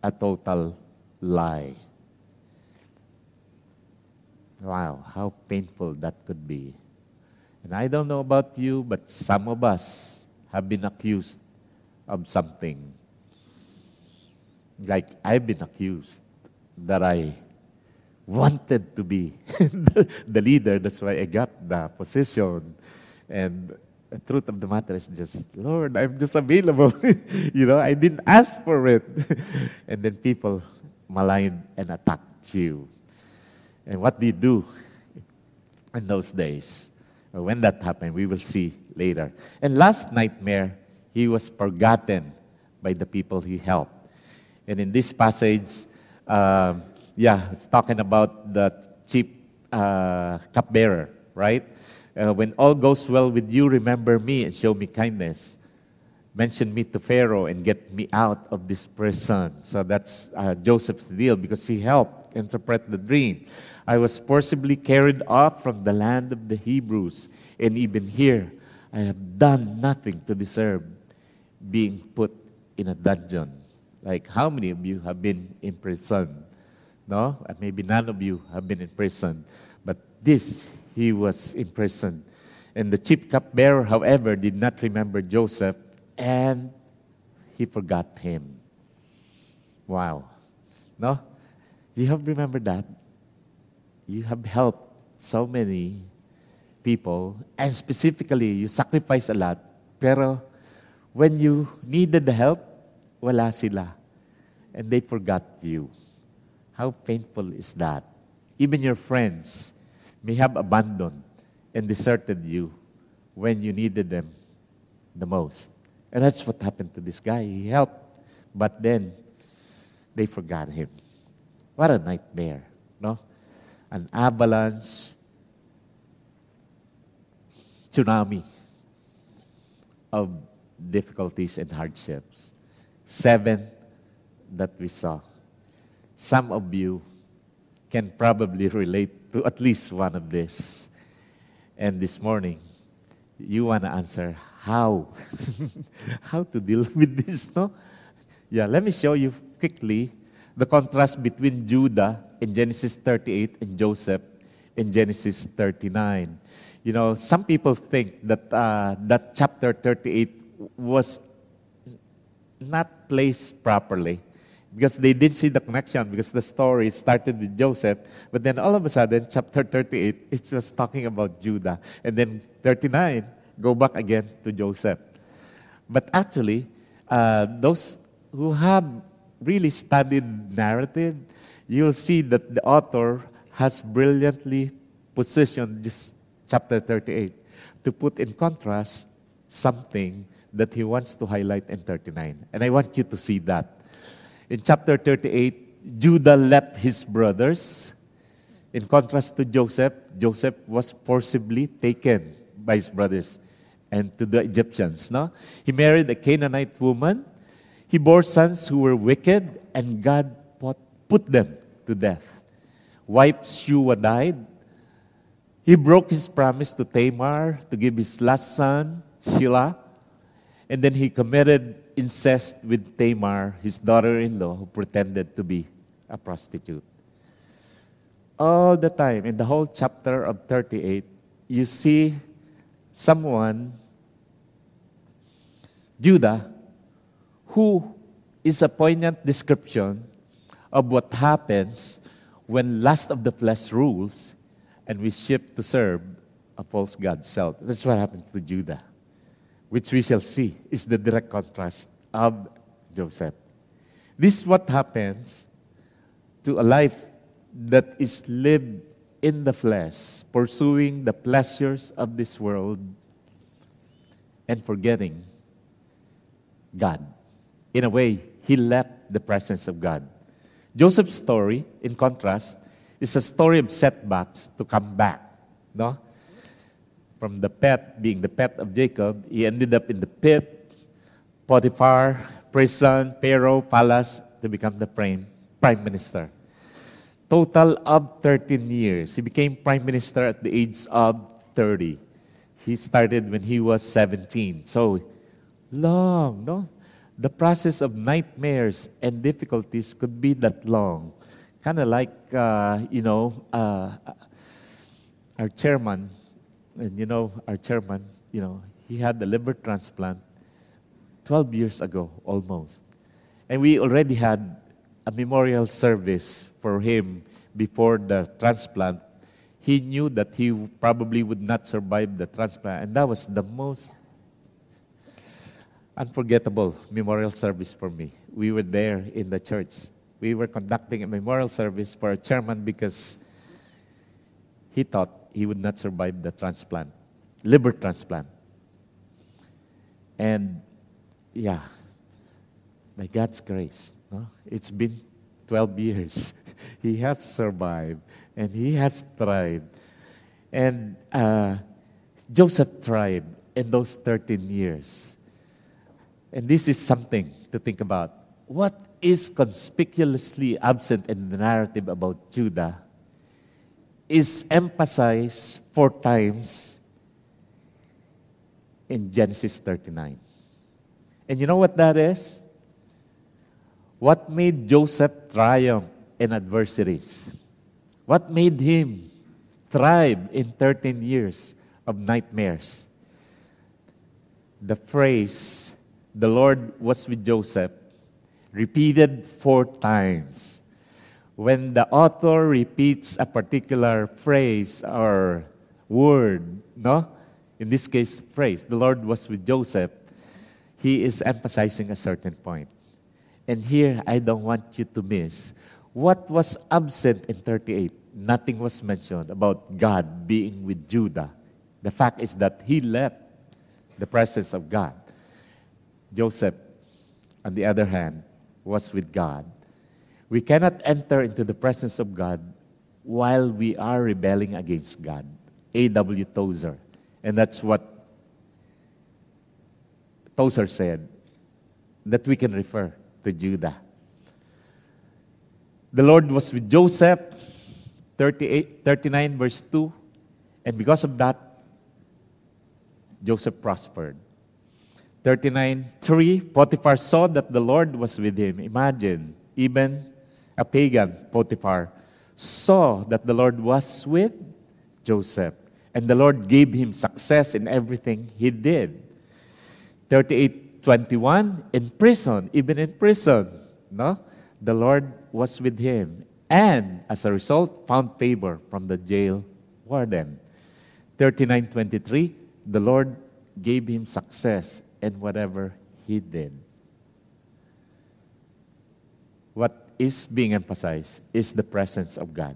[0.04, 0.78] a total
[1.20, 1.74] lie.
[4.62, 6.76] Wow, how painful that could be.
[7.64, 11.40] And I don't know about you, but some of us have been accused
[12.08, 12.94] of something.
[14.84, 16.22] Like I've been accused
[16.86, 17.36] that I
[18.26, 19.34] wanted to be
[20.28, 20.80] the leader.
[20.80, 22.76] That's why I got the position.
[23.30, 23.78] And
[24.10, 26.94] the truth of the matter is just, Lord, I'm just available.
[27.54, 29.04] you know, I didn't ask for it.
[29.88, 30.62] and then people
[31.08, 32.20] malign and attack
[32.52, 32.88] you.
[33.86, 34.66] And what do you do
[35.96, 36.91] in those days?
[37.32, 39.32] When that happened, we will see later.
[39.62, 40.78] And last nightmare,
[41.14, 42.34] he was forgotten
[42.82, 43.94] by the people he helped.
[44.68, 45.70] And in this passage,
[46.28, 46.76] uh,
[47.16, 48.72] yeah, it's talking about the
[49.08, 49.28] chief
[49.72, 51.64] uh, cupbearer, right?
[52.16, 55.58] Uh, when all goes well with you, remember me and show me kindness.
[56.36, 59.64] Mention me to Pharaoh and get me out of this prison.
[59.64, 63.46] So that's uh, Joseph's deal because he helped interpret the dream.
[63.88, 68.52] I was forcibly carried off from the land of the Hebrews, and even here
[68.94, 70.84] I have done nothing to deserve
[71.70, 72.32] being put
[72.78, 73.52] in a dungeon.
[74.04, 76.46] Like how many of you have been in prison?
[77.08, 77.38] No?
[77.60, 79.46] Maybe none of you have been in prison.
[79.86, 82.24] But this he was imprisoned.
[82.76, 85.76] And the chief cupbearer, however, did not remember Joseph
[86.18, 86.72] and
[87.58, 88.60] he forgot him.
[89.88, 90.26] Wow.
[90.98, 91.20] No?
[91.96, 92.86] You have remembered that?
[94.08, 96.02] You have helped so many
[96.84, 99.60] people, and specifically, you sacrifice a lot,
[100.00, 100.42] pero
[101.14, 102.60] when you needed the help,
[103.22, 103.94] wala sila.
[104.74, 105.90] And they forgot you.
[106.74, 108.04] How painful is that?
[108.58, 109.74] Even your friends
[110.24, 111.22] may have abandoned
[111.74, 112.74] and deserted you
[113.36, 114.32] when you needed them
[115.16, 115.72] the most.
[116.12, 117.44] And that's what happened to this guy.
[117.44, 118.00] He helped,
[118.56, 119.14] but then
[120.16, 120.90] they forgot him.
[121.76, 122.64] What a nightmare,
[123.00, 123.20] no?
[123.92, 125.12] An avalanche,
[127.92, 128.44] tsunami
[130.12, 130.32] of
[130.90, 132.56] difficulties and hardships.
[133.06, 133.68] Seven
[134.56, 135.20] that we saw.
[136.16, 137.02] Some of you
[137.90, 140.88] can probably relate to at least one of this.
[141.78, 142.60] And this morning,
[143.38, 145.08] you want to answer how?
[146.22, 147.72] how to deal with this, no?
[148.50, 150.12] Yeah, let me show you quickly
[150.56, 154.22] the contrast between Judah in Genesis 38 and Joseph
[154.76, 156.40] in Genesis 39.
[156.84, 160.42] You know, some people think that uh, that chapter 38
[160.78, 161.20] was
[162.60, 164.20] not placed properly
[164.74, 168.00] because they didn't see the connection because the story started with Joseph,
[168.32, 171.80] but then all of a sudden, chapter 38, it was talking about Judah.
[172.04, 173.26] And then 39,
[173.60, 175.00] go back again to Joseph.
[175.90, 176.68] But actually,
[177.10, 177.98] uh, those
[178.32, 178.86] who have
[179.42, 180.24] really studied
[180.56, 181.18] narrative,
[181.72, 184.72] you'll see that the author has brilliantly
[185.16, 186.14] positioned this
[186.50, 187.32] chapter 38
[187.86, 189.08] to put in contrast
[189.48, 192.46] something that he wants to highlight in 39.
[192.52, 193.80] And I want you to see that.
[194.50, 197.94] In chapter 38, Judah left his brothers.
[198.74, 203.40] In contrast to Joseph, Joseph was forcibly taken by his brothers
[203.90, 205.10] and to the Egyptians.
[205.10, 205.32] No?
[205.64, 207.26] He married a Canaanite woman.
[207.88, 210.36] He bore sons who were wicked, and God
[211.12, 212.28] put them to death.
[213.08, 214.46] Wife Shua died.
[215.64, 219.76] He broke his promise to Tamar to give his last son, Shelah.
[220.70, 225.68] And then he committed incest with Tamar, his daughter in law, who pretended to be
[226.10, 226.84] a prostitute.
[228.40, 231.04] All the time, in the whole chapter of 38,
[231.48, 232.16] you see
[232.94, 233.74] someone,
[236.00, 236.50] Judah,
[237.48, 237.94] who
[238.44, 240.08] is a poignant description
[240.72, 242.00] of what happens
[242.46, 244.34] when lust of the flesh rules
[244.88, 246.02] and we shift to serve
[246.58, 247.56] a false God self.
[247.62, 248.84] That's what happened to Judah
[249.72, 252.50] which we shall see is the direct contrast of
[252.94, 253.34] Joseph.
[254.20, 255.48] This is what happens
[256.44, 257.06] to a life
[257.56, 258.82] that is lived
[259.22, 262.80] in the flesh, pursuing the pleasures of this world
[264.46, 265.24] and forgetting
[266.76, 267.00] God.
[267.74, 270.06] In a way, he left the presence of God.
[270.76, 272.58] Joseph's story, in contrast,
[273.00, 275.22] is a story of setbacks to come back.
[275.74, 275.98] No?
[277.22, 280.74] from the pet, being the pet of Jacob, he ended up in the pit,
[281.46, 282.18] Potiphar,
[282.52, 285.30] prison, Pharaoh, palace, to become the prime,
[285.62, 286.34] prime minister.
[287.30, 289.16] Total of 13 years.
[289.16, 292.00] He became prime minister at the age of 30.
[292.66, 294.66] He started when he was 17.
[294.66, 294.98] So,
[295.72, 296.68] long, no?
[297.22, 301.14] The process of nightmares and difficulties could be that long.
[301.62, 303.94] Kind of like, uh, you know, uh,
[305.38, 306.10] our chairman,
[306.80, 310.18] and you know, our chairman, you know, he had the liver transplant
[311.26, 312.82] 12 years ago almost.
[313.48, 314.58] And we already had
[315.06, 317.22] a memorial service for him
[317.56, 319.00] before the transplant.
[319.60, 323.92] He knew that he probably would not survive the transplant, and that was the most
[326.02, 328.12] unforgettable memorial service for me.
[328.34, 329.94] We were there in the church.
[330.20, 333.20] We were conducting a memorial service for a chairman because
[334.72, 336.90] he thought he would not survive the transplant,
[337.44, 338.26] liver transplant.
[340.18, 340.62] And
[341.34, 341.62] yeah,
[342.98, 344.26] by God's grace, no?
[344.48, 345.00] it's been
[345.48, 346.34] 12 years.
[346.82, 348.02] he has survived
[348.36, 349.70] and he has thrived.
[350.52, 351.58] And uh,
[352.34, 355.11] Joseph thrived in those 13 years.
[356.32, 358.14] And this is something to think about.
[358.48, 362.78] What is conspicuously absent in the narrative about Judah
[364.08, 366.80] is emphasized four times
[368.88, 370.20] in Genesis 39.
[371.28, 372.40] And you know what that is?
[374.00, 375.86] What made Joseph triumph
[376.20, 377.30] in adversities?
[378.06, 379.12] What made him
[379.72, 381.56] thrive in 13 years
[381.88, 382.86] of nightmares.
[384.62, 385.74] The phrase,
[386.14, 387.72] the Lord was with Joseph,
[388.52, 390.62] repeated four times.
[391.36, 395.46] When the author repeats a particular phrase or
[395.90, 397.08] word, no?
[397.60, 399.92] In this case, phrase, the Lord was with Joseph,
[400.82, 402.68] he is emphasizing a certain point.
[403.48, 405.54] And here, I don't want you to miss
[405.94, 407.92] what was absent in 38.
[408.14, 411.32] Nothing was mentioned about God being with Judah.
[411.82, 413.18] The fact is that he left
[413.98, 414.94] the presence of God.
[416.14, 416.56] Joseph,
[417.44, 418.24] on the other hand,
[418.64, 419.50] was with God.
[420.30, 422.42] We cannot enter into the presence of God
[423.04, 425.26] while we are rebelling against God.
[425.74, 426.26] A.W.
[426.26, 426.78] Tozer.
[427.24, 428.06] And that's what
[430.36, 431.08] Tozer said,
[432.06, 432.94] that we can refer
[433.24, 433.78] to Judah.
[435.94, 437.20] The Lord was with Joseph,
[438.18, 439.92] 38, 39, verse 2.
[440.66, 441.38] And because of that,
[443.24, 444.18] Joseph prospered.
[445.24, 448.60] 39, 3, Potiphar saw that the Lord was with him.
[448.60, 450.06] Imagine, even
[450.58, 451.92] a pagan, Potiphar,
[452.36, 454.34] saw that the Lord was with
[455.04, 455.54] Joseph.
[455.94, 459.04] And the Lord gave him success in everything he did.
[460.10, 463.48] 38, 21, in prison, even in prison,
[463.92, 464.18] no?
[464.62, 466.26] The Lord was with him.
[466.50, 469.46] And as a result, found favor from the jail
[469.86, 470.40] warden.
[471.18, 473.16] 39, 23, the Lord
[473.62, 475.74] gave him success in whatever
[476.06, 476.58] he did.
[479.54, 482.56] What is being emphasized is the presence of God.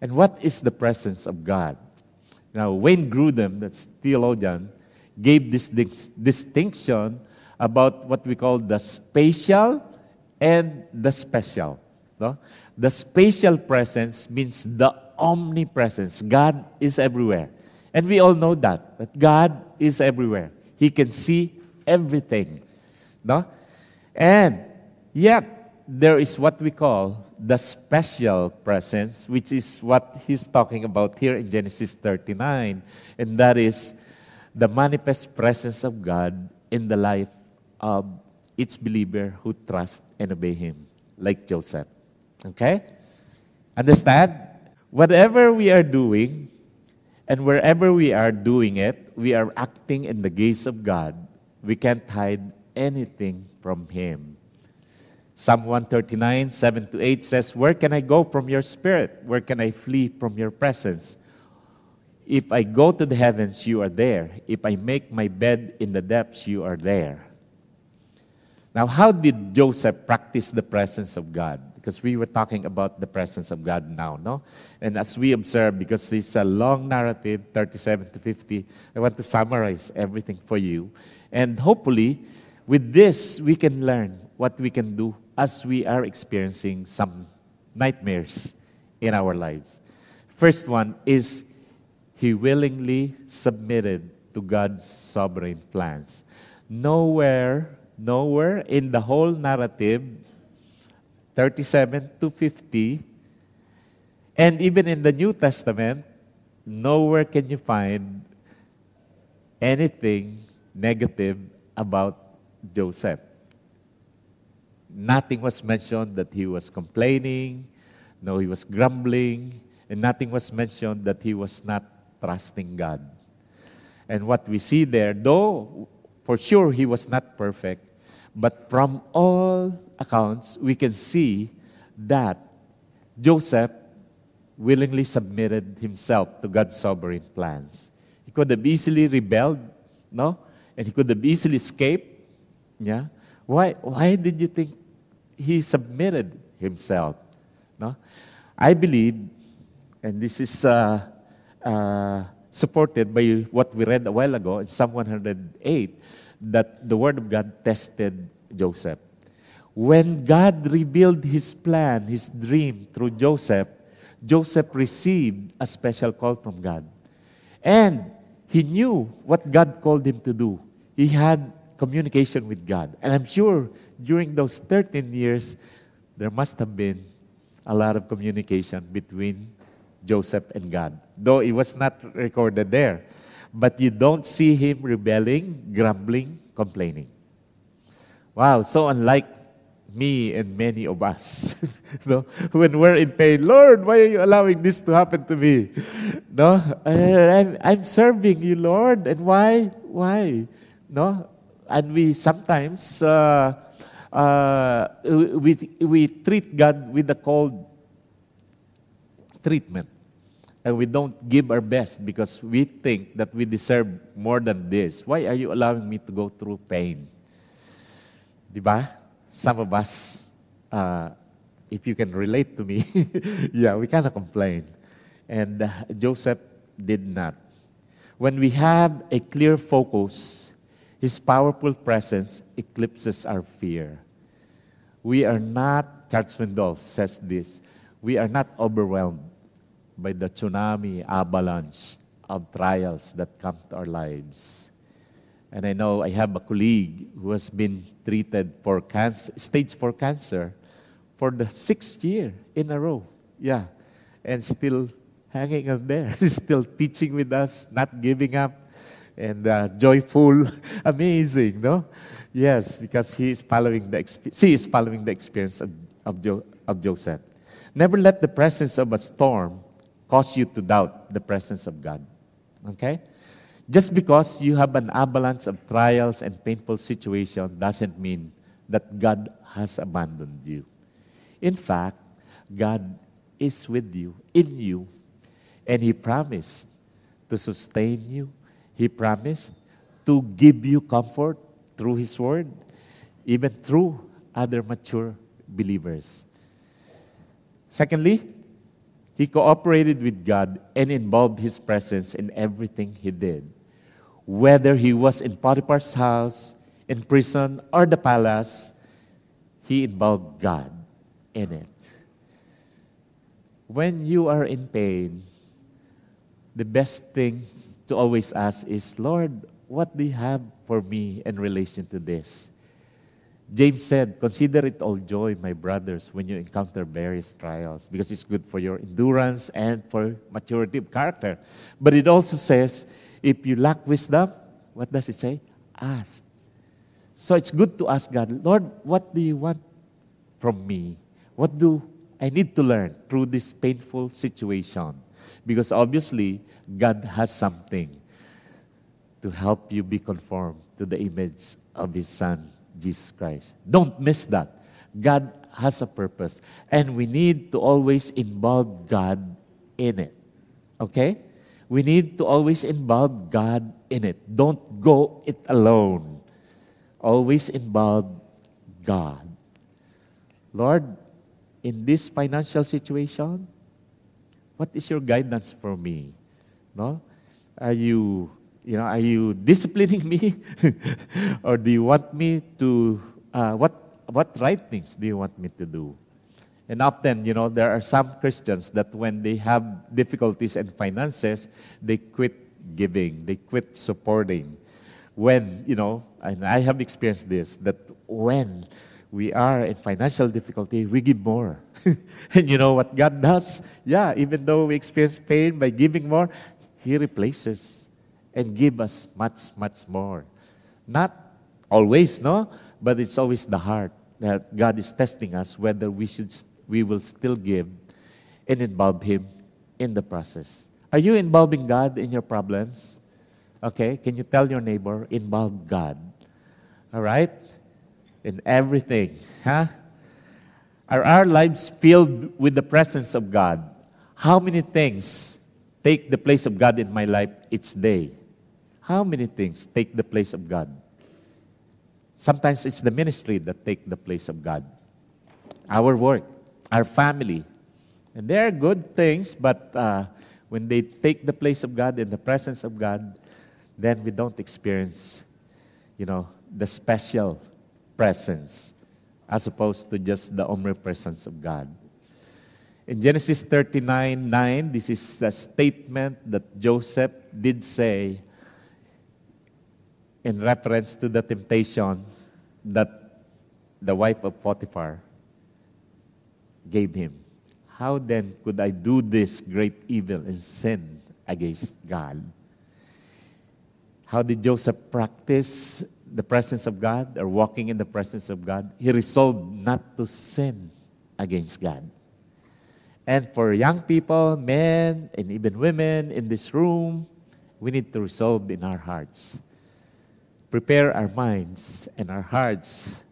[0.00, 1.76] And what is the presence of God?
[2.54, 4.70] Now, Wayne Grudem, that's theologian,
[5.20, 7.20] gave this distinction
[7.58, 9.82] about what we call the spatial
[10.40, 11.80] and the special.
[12.18, 12.38] No?
[12.76, 16.22] The spatial presence means the omnipresence.
[16.22, 17.50] God is everywhere.
[17.92, 20.52] And we all know that, that God is everywhere.
[20.76, 21.57] He can see
[21.88, 22.60] everything.
[23.24, 23.44] No?
[24.14, 24.64] And
[25.12, 31.18] yet, there is what we call the special presence, which is what he's talking about
[31.18, 32.82] here in Genesis 39,
[33.16, 33.94] and that is
[34.54, 37.30] the manifest presence of God in the life
[37.80, 38.04] of
[38.56, 40.86] each believer who trusts and obey Him,
[41.16, 41.86] like Joseph.
[42.44, 42.82] Okay?
[43.76, 44.34] Understand?
[44.90, 46.50] Whatever we are doing,
[47.28, 51.27] and wherever we are doing it, we are acting in the gaze of God.
[51.62, 54.36] We can't hide anything from Him.
[55.34, 59.22] Psalm 139, 7 to 8 says, Where can I go from your spirit?
[59.24, 61.16] Where can I flee from your presence?
[62.26, 64.32] If I go to the heavens, you are there.
[64.46, 67.24] If I make my bed in the depths, you are there.
[68.74, 71.74] Now, how did Joseph practice the presence of God?
[71.74, 74.42] Because we were talking about the presence of God now, no?
[74.80, 79.16] And as we observe, because this is a long narrative, 37 to 50, I want
[79.16, 80.90] to summarize everything for you.
[81.32, 82.20] And hopefully,
[82.66, 87.26] with this, we can learn what we can do as we are experiencing some
[87.74, 88.54] nightmares
[89.00, 89.80] in our lives.
[90.28, 91.44] First one is
[92.16, 96.24] he willingly submitted to God's sovereign plans.
[96.68, 100.02] Nowhere, nowhere in the whole narrative,
[101.34, 103.02] 37 to 50,
[104.36, 106.04] and even in the New Testament,
[106.66, 108.22] nowhere can you find
[109.60, 110.38] anything
[110.78, 111.38] negative
[111.76, 112.38] about
[112.74, 113.20] Joseph.
[114.88, 117.66] Nothing was mentioned that he was complaining,
[118.22, 119.60] no, he was grumbling,
[119.90, 121.84] and nothing was mentioned that he was not
[122.20, 123.00] trusting God.
[124.08, 125.88] And what we see there, though
[126.24, 127.84] for sure he was not perfect,
[128.34, 131.50] but from all accounts, we can see
[131.96, 132.38] that
[133.20, 133.70] Joseph
[134.56, 137.90] willingly submitted himself to God's sovereign plans.
[138.24, 139.58] He could have easily rebelled,
[140.10, 140.38] no?
[140.78, 142.06] And he could have easily escaped.
[142.78, 143.10] Yeah?
[143.46, 144.78] Why, why did you think
[145.36, 147.16] he submitted himself?
[147.80, 147.96] No?
[148.56, 149.26] I believe,
[150.04, 151.02] and this is uh,
[151.64, 155.98] uh, supported by what we read a while ago in Psalm 108,
[156.40, 159.00] that the Word of God tested Joseph.
[159.74, 163.66] When God revealed his plan, his dream through Joseph,
[164.24, 166.86] Joseph received a special call from God.
[167.62, 168.12] And
[168.48, 170.60] he knew what God called him to do.
[170.98, 172.98] He had communication with God.
[172.98, 173.70] And I'm sure
[174.02, 175.54] during those 13 years,
[176.16, 177.06] there must have been
[177.62, 179.46] a lot of communication between
[180.04, 183.06] Joseph and God, though it was not recorded there.
[183.54, 187.06] But you don't see him rebelling, grumbling, complaining.
[188.34, 189.30] Wow, so unlike
[189.94, 191.54] me and many of us.
[192.06, 192.26] no?
[192.50, 195.70] When we're in pain, Lord, why are you allowing this to happen to me?
[196.26, 196.58] No?
[196.84, 199.06] I'm, I'm serving you, Lord.
[199.06, 199.70] And why?
[199.86, 200.48] Why?
[200.88, 201.28] No?
[201.68, 203.52] And we sometimes uh,
[204.12, 207.66] uh, we, we treat God with a cold
[209.42, 209.88] treatment.
[210.64, 215.06] And we don't give our best because we think that we deserve more than this.
[215.06, 217.08] Why are you allowing me to go through pain?
[218.52, 218.88] Diba?
[219.30, 220.26] Some of us,
[220.72, 221.10] uh,
[221.70, 222.84] if you can relate to me,
[223.52, 224.66] yeah, we kind of complain.
[225.28, 226.38] And uh, Joseph
[226.76, 227.34] did not.
[228.18, 230.47] When we have a clear focus,
[231.00, 234.02] his powerful presence eclipses our fear.
[235.02, 237.60] We are not, Charles Swindoll says this,
[238.02, 239.30] we are not overwhelmed
[239.96, 241.96] by the tsunami avalanche
[242.28, 244.70] of trials that come to our lives.
[245.50, 249.92] And I know I have a colleague who has been treated for cancer, stage 4
[249.94, 250.54] cancer
[251.16, 253.06] for the sixth year in a row.
[253.40, 253.64] Yeah.
[254.24, 254.88] And still
[255.30, 258.67] hanging on there, still teaching with us, not giving up,
[259.18, 260.46] and uh, joyful,
[260.84, 261.84] amazing, no?
[262.32, 265.70] Yes, because he is following the she is following the experience of,
[266.06, 267.20] of, jo- of Joseph.
[267.74, 269.60] Never let the presence of a storm
[270.06, 272.04] cause you to doubt the presence of God.
[272.70, 273.00] Okay?
[273.68, 278.32] Just because you have an avalanche of trials and painful situations doesn't mean
[278.68, 280.64] that God has abandoned you.
[281.40, 281.96] In fact,
[282.54, 282.98] God
[283.38, 284.88] is with you, in you,
[285.66, 286.68] and He promised
[287.28, 288.32] to sustain you.
[288.78, 289.52] He promised
[290.06, 291.36] to give you comfort
[291.76, 292.46] through His Word,
[293.26, 293.98] even through
[294.32, 295.18] other mature
[295.48, 296.24] believers.
[297.68, 298.22] Secondly,
[299.18, 303.50] he cooperated with God and involved His presence in everything he did
[304.28, 306.54] whether he was in Potiphar's house,
[306.86, 308.74] in prison, or the palace,
[309.64, 310.68] he involved God
[311.32, 311.76] in it.
[313.68, 315.22] When you are in pain,
[316.54, 317.40] the best thing
[317.88, 322.50] to always ask is, Lord, what do you have for me in relation to this?
[323.52, 328.24] James said, Consider it all joy, my brothers, when you encounter various trials, because it's
[328.24, 331.38] good for your endurance and for maturity of character.
[331.80, 332.86] But it also says,
[333.22, 334.32] if you lack wisdom,
[334.74, 335.40] what does it say?
[335.80, 336.22] Ask.
[337.16, 339.60] So it's good to ask God, Lord, what do you want
[340.38, 340.96] from me?
[341.34, 341.82] What do
[342.20, 344.94] I need to learn through this painful situation?
[345.48, 346.44] Because obviously,
[346.76, 347.88] God has something
[349.24, 353.56] to help you be conformed to the image of His Son, Jesus Christ.
[353.64, 354.60] Don't miss that.
[354.92, 359.24] God has a purpose, and we need to always involve God
[359.80, 360.14] in it.
[360.76, 361.16] Okay?
[361.68, 364.16] we need to always involve God in it.
[364.24, 366.20] Don't go it alone.
[366.98, 368.08] Always involve
[368.82, 369.28] God.
[370.52, 370.96] Lord,
[371.62, 373.46] in this financial situation,
[374.58, 376.12] what is your guidance for me?
[376.74, 377.00] No?
[377.56, 378.30] Are you,
[378.64, 380.34] you know, are you disciplining me?
[381.42, 383.00] or do you want me to,
[383.32, 383.72] uh, what,
[384.10, 385.96] what right things do you want me to do?
[386.68, 389.62] And often, you know, there are some Christians that when they have
[389.94, 391.48] difficulties and finances,
[391.80, 392.34] they quit
[392.74, 394.56] giving, they quit supporting.
[395.14, 398.64] When, you know, and I have experienced this, that when
[399.10, 401.58] we are in financial difficulty, we give more.
[402.34, 403.62] and you know what God does?
[403.84, 406.28] Yeah, even though we experience pain by giving more,
[406.84, 407.88] He replaces
[408.34, 410.24] and give us much, much more.
[410.86, 411.16] Not
[411.70, 412.50] always, no,
[412.80, 416.32] but it's always the heart that God is testing us whether we should
[416.66, 417.66] we will still give
[418.46, 419.26] and involve Him
[419.78, 420.68] in the process.
[420.92, 423.00] Are you involving God in your problems?
[423.62, 425.96] Okay, can you tell your neighbor, involve God?
[426.92, 427.32] All right?
[428.28, 429.72] In everything, huh?
[430.84, 433.64] Are our lives filled with the presence of God?
[434.16, 435.38] How many things
[435.82, 438.12] take the place of God in my life each day?
[438.84, 440.68] How many things take the place of God?
[442.18, 444.62] Sometimes it's the ministry that take the place of God.
[445.70, 446.24] Our work,
[446.70, 447.44] our family.
[448.14, 450.04] And they are good things, but uh,
[450.50, 453.16] when they take the place of God in the presence of God,
[453.78, 455.22] then we don't experience,
[455.96, 457.40] you know, the special
[457.98, 458.78] presence
[459.28, 461.66] as opposed to just the omnipresence of God.
[462.86, 468.22] In Genesis 39 9, this is a statement that Joseph did say
[470.24, 472.06] in reference to the temptation
[472.64, 473.20] that
[473.82, 475.02] the wife of Potiphar
[476.70, 477.12] gave him.
[477.66, 482.24] How then could I do this great evil and sin against God?
[484.06, 485.84] How did Joseph practice
[486.14, 490.06] the presence of God or walking in the presence of God, he resolved not to
[490.06, 490.70] sin
[491.18, 491.88] against God.
[493.06, 497.06] And for young people, men, and even women in this room,
[497.58, 499.38] we need to resolve in our hearts.
[500.50, 503.02] Prepare our minds and our hearts,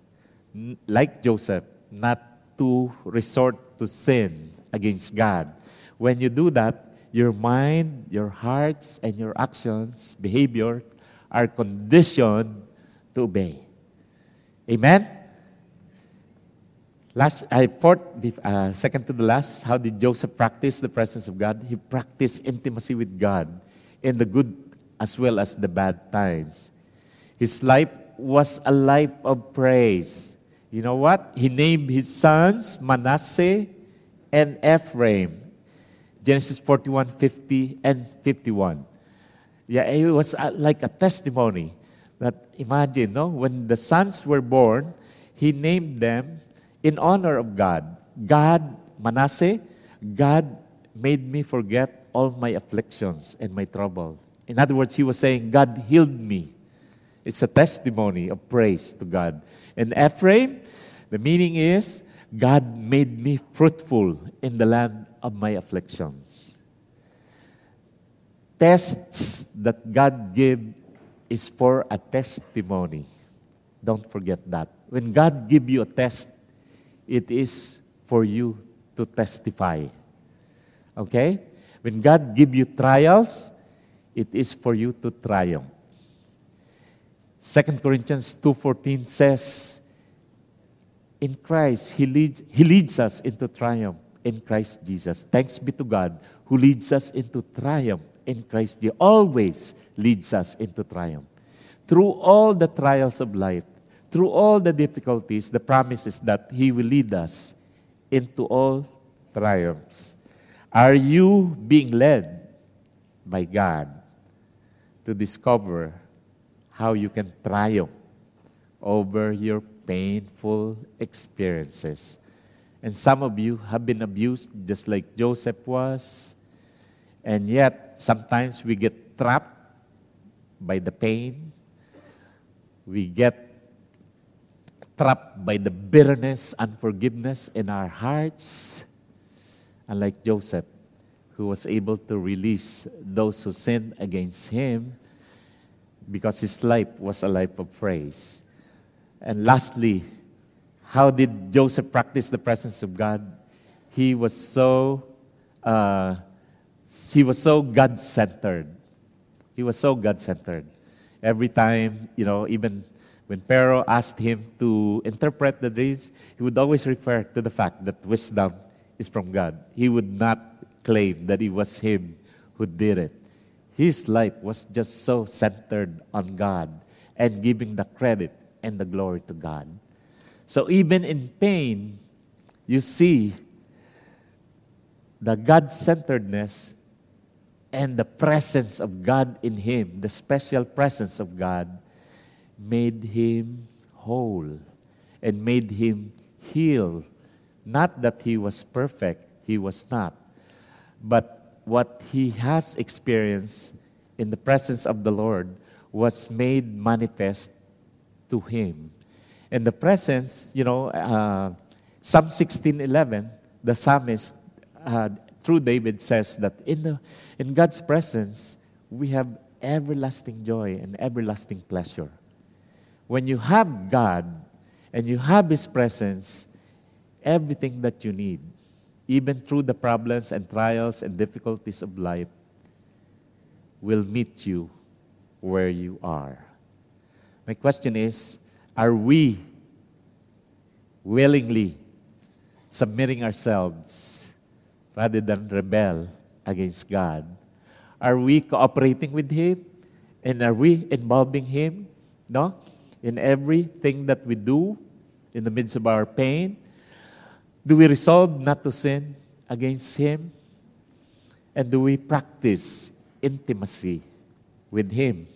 [0.86, 2.20] like Joseph, not
[2.58, 5.52] to resort to sin against God.
[5.98, 10.82] When you do that, your mind, your hearts, and your actions, behavior
[11.30, 12.65] are conditioned
[13.16, 13.64] to obey.
[14.68, 15.08] Amen?
[17.14, 18.04] Last, I fourth,
[18.44, 21.64] uh, second to the last, how did Joseph practice the presence of God?
[21.66, 23.48] He practiced intimacy with God
[24.02, 24.52] in the good
[25.00, 26.70] as well as the bad times.
[27.38, 27.88] His life
[28.18, 30.36] was a life of praise.
[30.70, 31.32] You know what?
[31.34, 33.64] He named his sons Manasseh
[34.30, 35.40] and Ephraim.
[36.22, 38.84] Genesis 41, 50, and 51.
[39.68, 41.72] Yeah, it was like a testimony
[42.18, 43.28] that imagine, no?
[43.28, 44.94] When the sons were born,
[45.34, 46.40] he named them
[46.82, 47.96] in honor of God.
[48.26, 49.60] God, Manasseh,
[50.14, 50.56] God
[50.94, 54.18] made me forget all my afflictions and my trouble.
[54.46, 56.54] In other words, he was saying, God healed me.
[57.24, 59.42] It's a testimony of praise to God.
[59.76, 60.62] And Ephraim,
[61.10, 62.02] the meaning is,
[62.36, 66.54] God made me fruitful in the land of my afflictions.
[68.58, 70.72] Tests that God gave
[71.28, 73.04] is for a testimony.
[73.82, 74.68] Don't forget that.
[74.88, 76.28] When God give you a test,
[77.06, 78.58] it is for you
[78.96, 79.86] to testify.
[80.96, 81.40] Okay?
[81.82, 83.50] When God give you trials,
[84.14, 85.66] it is for you to triumph.
[87.42, 89.80] 2 Corinthians 2:14 says,
[91.20, 95.24] in Christ, He leads, he leads us into triumph in Christ Jesus.
[95.30, 98.96] Thanks be to God who leads us into triumph in Christ Jesus.
[99.00, 101.26] Always leads us into triumph.
[101.86, 103.64] Through all the trials of life,
[104.10, 107.54] through all the difficulties, the promise is that He will lead us
[108.10, 108.86] into all
[109.32, 110.14] triumphs.
[110.72, 112.48] Are you being led
[113.24, 113.88] by God
[115.04, 115.94] to discover
[116.70, 117.90] how you can triumph
[118.82, 122.18] over your painful experiences.
[122.82, 126.35] And some of you have been abused just like Joseph was.
[127.26, 129.50] And yet, sometimes we get trapped
[130.60, 131.50] by the pain.
[132.86, 133.34] We get
[134.96, 138.84] trapped by the bitterness, unforgiveness in our hearts.
[139.88, 140.66] Unlike Joseph,
[141.34, 144.94] who was able to release those who sinned against him
[146.08, 148.40] because his life was a life of praise.
[149.20, 150.04] And lastly,
[150.84, 153.36] how did Joseph practice the presence of God?
[153.90, 155.08] He was so
[155.64, 156.14] uh,
[157.12, 158.68] he was so God centered.
[159.54, 160.66] He was so God centered.
[161.22, 162.84] Every time, you know, even
[163.26, 167.84] when Pharaoh asked him to interpret the dreams, he would always refer to the fact
[167.84, 168.54] that wisdom
[168.98, 169.58] is from God.
[169.74, 170.38] He would not
[170.84, 172.16] claim that it was him
[172.54, 173.12] who did it.
[173.76, 176.80] His life was just so centered on God
[177.16, 178.32] and giving the credit
[178.62, 179.68] and the glory to God.
[180.46, 181.98] So even in pain,
[182.66, 183.34] you see
[185.20, 186.74] the God centeredness
[187.72, 191.78] and the presence of God in him, the special presence of God,
[192.58, 194.58] made him whole
[195.22, 197.04] and made him heal.
[197.64, 200.14] Not that he was perfect, he was not.
[201.02, 203.74] But what he has experienced
[204.18, 205.56] in the presence of the Lord
[205.92, 207.50] was made manifest
[208.30, 208.90] to him.
[209.50, 211.52] And the presence, you know, uh,
[212.00, 213.30] Psalm 16:11,
[213.62, 214.34] the psalmist
[214.84, 215.10] uh,
[215.46, 216.98] through David says that in the
[217.38, 218.58] in God's presence
[218.90, 219.30] we have
[219.62, 222.10] everlasting joy and everlasting pleasure.
[223.06, 224.26] When you have God
[224.92, 226.48] and you have His presence,
[227.22, 228.40] everything that you need,
[229.06, 232.28] even through the problems and trials and difficulties of life,
[233.80, 234.68] will meet you
[235.38, 236.44] where you are.
[237.46, 238.36] My question is
[238.76, 239.38] are we
[241.04, 241.78] willingly
[242.68, 244.25] submitting ourselves
[244.96, 246.08] rather than rebel
[246.44, 247.28] against God?
[248.00, 249.64] Are we cooperating with Him?
[250.24, 251.86] And are we involving Him?
[252.28, 252.54] No?
[253.02, 254.76] In everything that we do
[255.32, 256.56] in the midst of our pain?
[257.64, 259.14] Do we resolve not to sin
[259.48, 260.32] against Him?
[261.54, 262.90] And do we practice
[263.22, 264.02] intimacy
[264.70, 265.28] with Him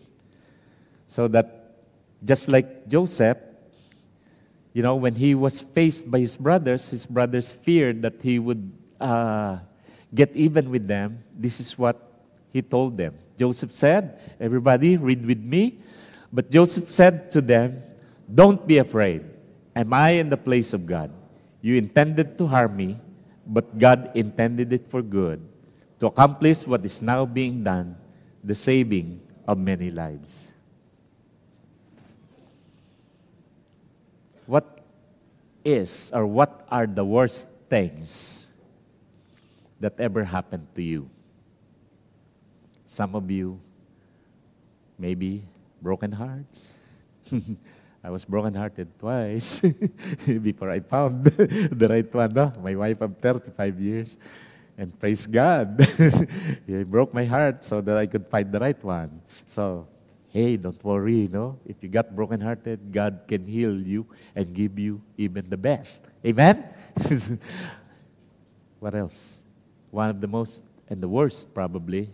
[1.10, 1.74] so that
[2.22, 3.36] just like Joseph,
[4.72, 8.70] you know, when he was faced by his brothers, his brothers feared that he would
[9.00, 9.58] uh,
[10.14, 11.24] get even with them.
[11.34, 11.98] This is what
[12.52, 13.16] he told them.
[13.36, 15.78] Joseph said, Everybody, read with me.
[16.32, 17.82] But Joseph said to them,
[18.32, 19.24] Don't be afraid.
[19.74, 21.10] Am I in the place of God?
[21.62, 22.98] You intended to harm me,
[23.46, 25.40] but God intended it for good,
[26.00, 27.96] to accomplish what is now being done,
[28.44, 30.48] the saving of many lives.
[34.46, 34.80] What
[35.64, 38.49] is or what are the worst things
[39.80, 41.08] that ever happened to you?
[42.86, 43.60] Some of you,
[44.98, 45.42] maybe
[45.80, 46.74] broken hearts.
[48.02, 49.60] I was broken-hearted twice
[50.26, 52.32] before I found the right one.
[52.32, 52.52] No?
[52.62, 54.16] My wife of 35 years.
[54.78, 55.76] And praise God,
[56.66, 59.20] he broke my heart so that I could find the right one.
[59.46, 59.86] So,
[60.28, 61.58] hey, don't worry, no?
[61.66, 66.00] If you got broken-hearted, God can heal you and give you even the best.
[66.24, 66.64] Amen?
[68.80, 69.39] what else?
[69.90, 72.10] One of the most and the worst probably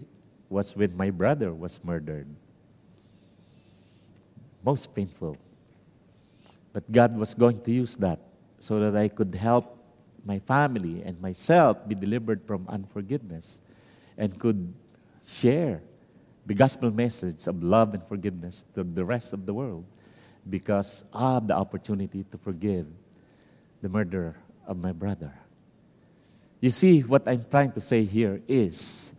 [0.48, 2.28] was when my brother was murdered.
[4.62, 5.36] Most painful.
[6.72, 8.20] But God was going to use that
[8.60, 9.78] so that I could help
[10.24, 13.60] my family and myself be delivered from unforgiveness
[14.18, 14.74] and could
[15.24, 15.80] share
[16.44, 19.84] the gospel message of love and forgiveness to the rest of the world
[20.48, 22.86] because I of the opportunity to forgive
[23.82, 25.32] the murderer of my brother.
[26.66, 29.12] You see, what I'm trying to say here is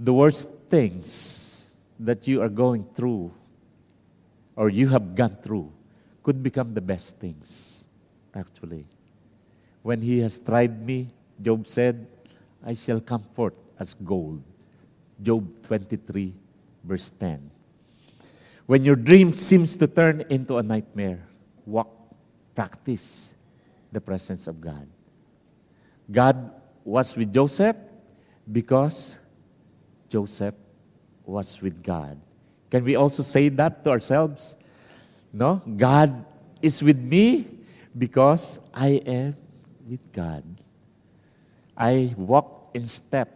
[0.00, 1.68] the worst things
[2.00, 3.36] that you are going through
[4.56, 5.70] or you have gone through
[6.22, 7.84] could become the best things,
[8.34, 8.86] actually.
[9.82, 12.06] When he has tried me, Job said,
[12.64, 14.40] I shall come forth as gold.
[15.20, 16.32] Job 23,
[16.82, 17.50] verse 10.
[18.64, 21.28] When your dream seems to turn into a nightmare,
[21.66, 21.92] walk,
[22.54, 23.34] practice
[23.92, 24.88] the presence of God.
[26.10, 27.76] God was with Joseph
[28.50, 29.16] because
[30.08, 30.54] Joseph
[31.26, 32.20] was with God.
[32.70, 34.54] Can we also say that to ourselves?
[35.32, 35.60] No?
[35.76, 36.24] God
[36.62, 37.46] is with me
[37.98, 39.36] because I am
[39.88, 40.44] with God.
[41.76, 43.34] I walk in step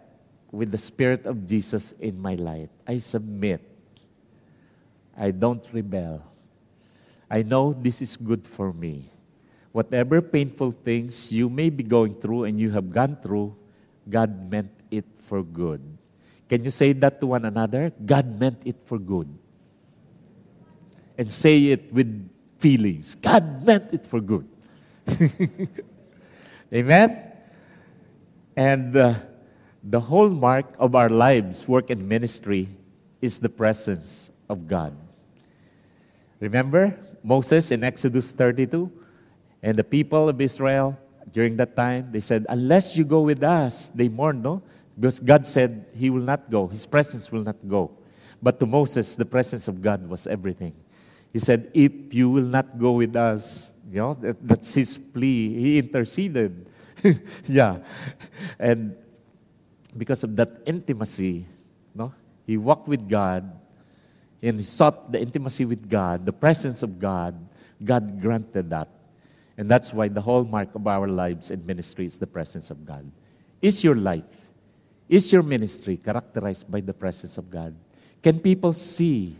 [0.52, 2.70] with the Spirit of Jesus in my life.
[2.86, 3.60] I submit.
[5.18, 6.24] I don't rebel.
[7.28, 9.10] I know this is good for me.
[9.72, 13.54] Whatever painful things you may be going through and you have gone through,
[14.08, 15.80] God meant it for good.
[16.48, 17.92] Can you say that to one another?
[18.04, 19.28] God meant it for good.
[21.16, 22.10] And say it with
[22.58, 23.14] feelings.
[23.14, 24.48] God meant it for good.
[26.74, 27.32] Amen?
[28.56, 29.14] And uh,
[29.82, 32.68] the hallmark of our lives, work, and ministry
[33.20, 34.96] is the presence of God.
[36.40, 38.90] Remember Moses in Exodus 32?
[39.62, 40.98] And the people of Israel
[41.32, 44.62] during that time, they said, Unless you go with us, they mourned, no?
[44.98, 47.90] Because God said He will not go, His presence will not go.
[48.42, 50.74] But to Moses, the presence of God was everything.
[51.32, 55.54] He said, If you will not go with us, you know, that, that's His plea.
[55.54, 56.66] He interceded.
[57.46, 57.78] yeah.
[58.58, 58.96] And
[59.96, 61.46] because of that intimacy,
[61.94, 62.12] no?
[62.46, 63.60] He walked with God
[64.42, 67.36] and he sought the intimacy with God, the presence of God.
[67.82, 68.88] God granted that.
[69.60, 73.04] And that's why the hallmark of our lives and ministry is the presence of God.
[73.60, 74.40] Is your life
[75.10, 77.74] is your ministry characterized by the presence of God?
[78.22, 79.34] Can people see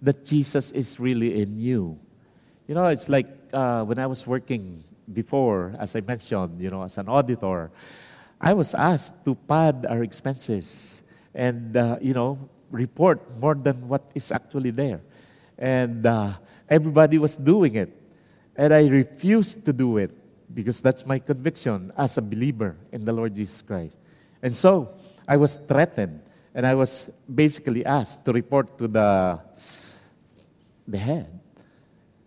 [0.00, 2.00] that Jesus is really in you?
[2.66, 4.82] You know, it's like uh, when I was working
[5.12, 7.70] before, as I mentioned, you know, as an auditor,
[8.40, 11.02] I was asked to pad our expenses
[11.34, 12.38] and, uh, you know,
[12.70, 15.02] report more than what is actually there.
[15.58, 16.32] And uh,
[16.70, 17.92] everybody was doing it.
[18.56, 20.12] And I refused to do it
[20.52, 23.98] because that's my conviction as a believer in the Lord Jesus Christ.
[24.42, 24.94] And so
[25.28, 26.22] I was threatened,
[26.54, 29.40] and I was basically asked to report to the,
[30.88, 31.40] the head.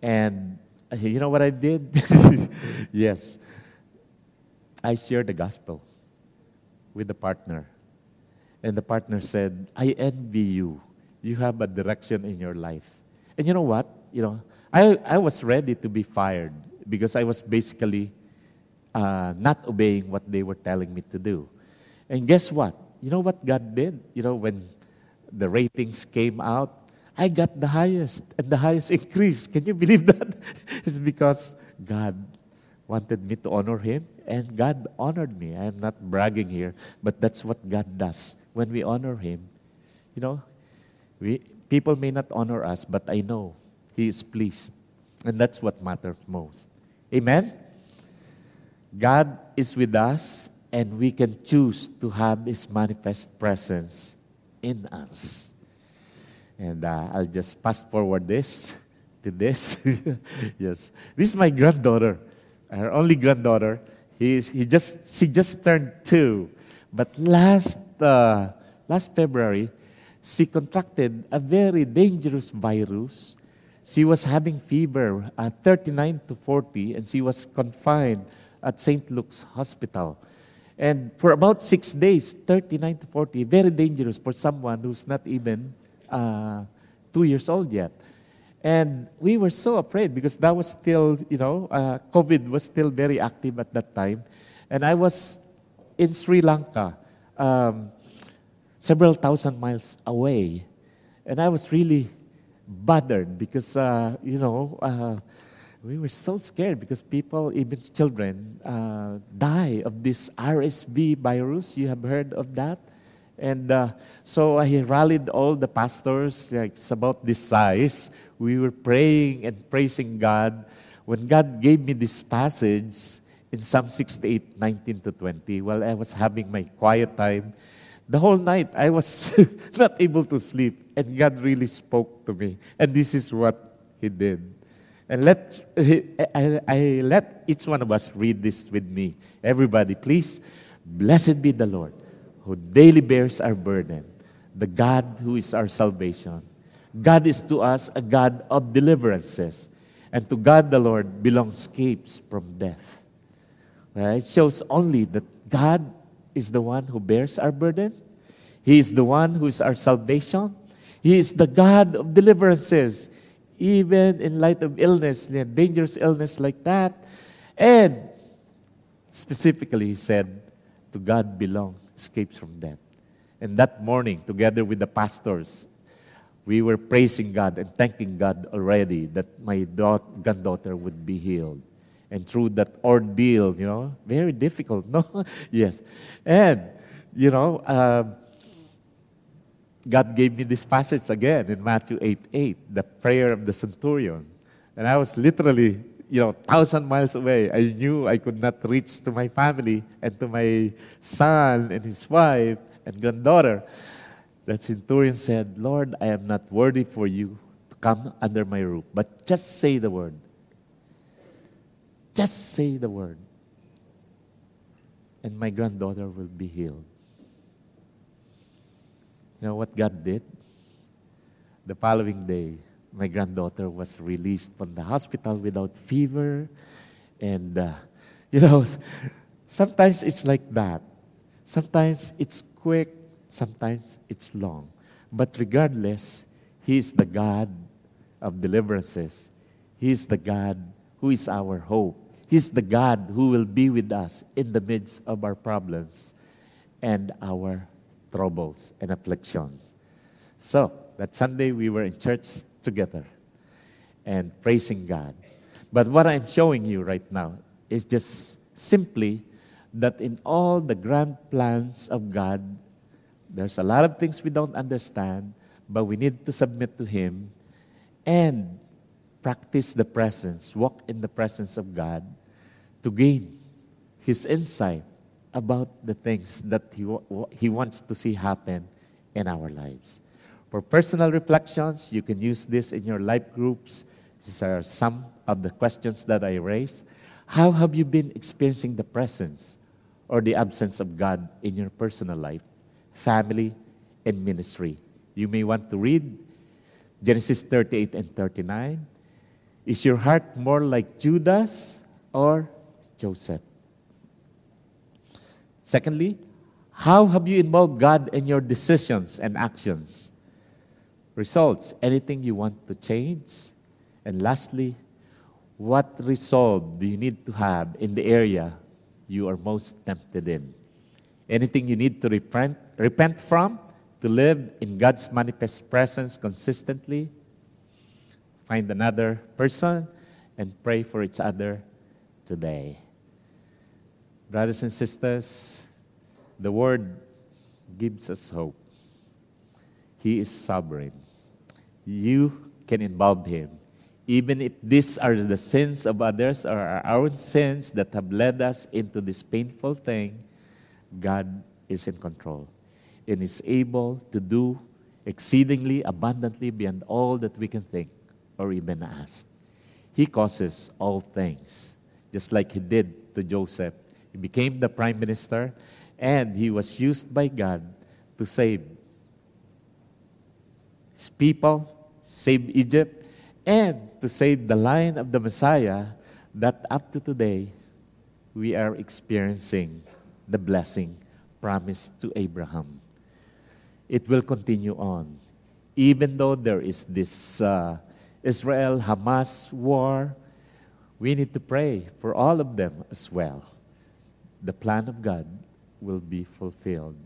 [0.02, 0.58] And
[0.96, 1.90] you know what I did?
[2.92, 3.38] yes.
[4.82, 5.82] I shared the gospel
[6.94, 7.68] with the partner.
[8.62, 10.80] And the partner said, I envy you.
[11.22, 12.88] You have a direction in your life.
[13.36, 13.88] And you know what?
[14.12, 14.40] You know,
[14.72, 16.54] I, I was ready to be fired
[16.88, 18.12] because I was basically
[18.94, 21.48] uh, not obeying what they were telling me to do.
[22.08, 22.74] And guess what?
[23.00, 24.02] You know what God did?
[24.14, 24.68] You know, when
[25.32, 29.46] the ratings came out, I got the highest and the highest increase.
[29.46, 30.36] Can you believe that?
[30.84, 32.14] it's because God
[32.86, 35.56] wanted me to honor Him and God honored me.
[35.56, 38.36] I am not bragging here, but that's what God does.
[38.52, 39.48] When we honor Him,
[40.14, 40.42] you know,
[41.18, 43.54] we, people may not honor us, but I know
[43.96, 44.72] He is pleased.
[45.24, 46.68] And that's what matters most.
[47.12, 47.52] Amen?
[48.96, 54.16] God is with us and we can choose to have His manifest presence
[54.62, 55.52] in us.
[56.58, 58.74] And uh, I'll just fast forward this
[59.22, 59.76] to this.
[60.58, 60.90] yes.
[61.16, 62.18] This is my granddaughter,
[62.70, 63.80] her only granddaughter.
[64.18, 66.50] He, he just, she just turned two.
[66.92, 68.52] But last, uh,
[68.88, 69.70] last February,
[70.22, 73.36] she contracted a very dangerous virus.
[73.90, 78.24] She was having fever, uh, 39 to 40, and she was confined
[78.62, 79.10] at St.
[79.10, 80.16] Luke's Hospital.
[80.78, 85.74] And for about six days, 39 to 40, very dangerous for someone who's not even
[86.08, 86.66] uh,
[87.12, 87.90] two years old yet.
[88.62, 92.90] And we were so afraid because that was still, you know, uh, COVID was still
[92.90, 94.22] very active at that time.
[94.70, 95.36] And I was
[95.98, 96.96] in Sri Lanka,
[97.36, 97.90] um,
[98.78, 100.64] several thousand miles away.
[101.26, 102.08] And I was really
[102.70, 105.18] bothered because, uh, you know, uh,
[105.82, 111.76] we were so scared because people, even children, uh, die of this RSV virus.
[111.76, 112.78] You have heard of that?
[113.38, 118.10] And uh, so I rallied all the pastors, like it's about this size.
[118.38, 120.66] We were praying and praising God.
[121.06, 126.12] When God gave me this passage in Psalm 68, 19 to 20, while I was
[126.12, 127.54] having my quiet time,
[128.06, 129.32] the whole night I was
[129.76, 130.89] not able to sleep.
[130.96, 132.58] And God really spoke to me.
[132.78, 134.54] And this is what He did.
[135.08, 135.58] And let,
[136.34, 139.16] I, I let each one of us read this with me.
[139.42, 140.40] Everybody, please.
[140.84, 141.92] Blessed be the Lord
[142.44, 144.04] who daily bears our burden,
[144.56, 146.42] the God who is our salvation.
[147.00, 149.68] God is to us a God of deliverances,
[150.12, 153.02] and to God the Lord belongs escapes from death.
[153.94, 155.92] Well, it shows only that God
[156.34, 157.94] is the one who bears our burden.
[158.62, 160.56] He is the one who is our salvation.
[161.02, 163.08] He is the God of deliverances,
[163.58, 167.04] even in light of illness, dangerous illness like that.
[167.56, 168.08] And
[169.10, 170.42] specifically, he said,
[170.92, 172.78] to God belong escapes from death.
[173.40, 175.66] And that morning, together with the pastors,
[176.44, 181.62] we were praising God and thanking God already that my daughter, granddaughter would be healed.
[182.10, 185.24] And through that ordeal, you know, very difficult, no?
[185.50, 185.80] yes.
[186.26, 186.68] And,
[187.14, 188.16] you know, um,
[189.88, 194.26] God gave me this passage again in Matthew 8 8, the prayer of the centurion.
[194.76, 197.50] And I was literally you know, thousand miles away.
[197.52, 202.10] I knew I could not reach to my family and to my son and his
[202.10, 203.62] wife and granddaughter.
[204.44, 207.38] That centurion said, Lord, I am not worthy for you
[207.70, 210.18] to come under my roof, but just say the word.
[212.12, 213.18] Just say the word.
[215.22, 216.89] And my granddaughter will be healed.
[219.40, 220.20] You know what God did?
[221.64, 222.58] The following day,
[222.92, 226.48] my granddaughter was released from the hospital without fever.
[227.20, 227.72] And, uh,
[228.30, 228.66] you know,
[229.46, 230.82] sometimes it's like that.
[231.46, 232.94] Sometimes it's quick,
[233.30, 234.68] sometimes it's long.
[235.10, 236.26] But regardless,
[236.66, 237.48] He is the God
[238.20, 239.32] of deliverances.
[239.78, 240.60] He is the God
[241.00, 241.96] who is our hope.
[242.28, 246.12] He's the God who will be with us in the midst of our problems
[246.82, 247.66] and our
[248.12, 249.74] troubles and afflictions.
[250.38, 253.04] So, that Sunday we were in church together
[254.04, 255.14] and praising God.
[255.72, 257.38] But what I'm showing you right now
[257.68, 259.24] is just simply
[259.74, 262.42] that in all the grand plans of God,
[263.28, 265.32] there's a lot of things we don't understand,
[265.68, 267.30] but we need to submit to Him
[268.04, 268.58] and
[269.22, 272.02] practice the presence, walk in the presence of God
[272.82, 273.38] to gain
[274.00, 274.82] His insight
[275.32, 276.86] about the things that He,
[277.30, 278.68] he wants to see happen
[279.14, 280.00] in our lives.
[280.50, 283.84] For personal reflections, you can use this in your life groups.
[284.24, 286.82] These are some of the questions that I raised.
[287.26, 289.56] How have you been experiencing the presence
[290.08, 292.42] or the absence of God in your personal life,
[292.92, 293.54] family,
[294.04, 294.76] and ministry?
[295.14, 296.18] You may want to read
[297.02, 298.86] Genesis 38 and 39.
[299.66, 302.50] Is your heart more like Judah's or
[302.98, 303.40] Joseph?
[305.70, 306.18] Secondly,
[306.72, 310.10] how have you involved God in your decisions and actions?
[311.20, 313.52] results, anything you want to change?
[314.04, 314.74] And lastly,
[315.60, 318.56] what resolve do you need to have in the area
[319.06, 320.54] you are most tempted in?
[321.28, 323.60] Anything you need to repent, repent from
[324.00, 327.12] to live in God's manifest presence consistently?
[328.48, 329.86] Find another person
[330.38, 331.62] and pray for each other
[332.24, 332.80] today.
[334.30, 335.60] Brothers and sisters,
[336.38, 337.00] the Word
[337.76, 338.54] gives us hope.
[339.98, 340.92] He is sovereign.
[341.84, 343.50] You can involve Him.
[344.06, 348.40] Even if these are the sins of others or our own sins that have led
[348.40, 350.22] us into this painful thing,
[351.00, 352.48] God is in control
[353.08, 354.60] and is able to do
[355.06, 357.90] exceedingly abundantly beyond all that we can think
[358.38, 359.26] or even ask.
[359.92, 361.76] He causes all things,
[362.12, 363.74] just like he did to Joseph.
[364.12, 365.54] He became the prime minister,
[365.98, 367.62] and he was used by God
[368.18, 368.62] to save
[370.94, 371.64] his people,
[372.02, 373.04] save Egypt,
[373.46, 375.86] and to save the line of the Messiah
[376.34, 377.52] that up to today
[378.34, 379.82] we are experiencing
[380.28, 380.96] the blessing
[381.40, 382.80] promised to Abraham.
[383.88, 385.18] It will continue on.
[385.74, 387.78] Even though there is this uh,
[388.22, 390.14] Israel Hamas war,
[390.98, 393.42] we need to pray for all of them as well.
[394.42, 395.26] The plan of God
[395.80, 396.96] will be fulfilled.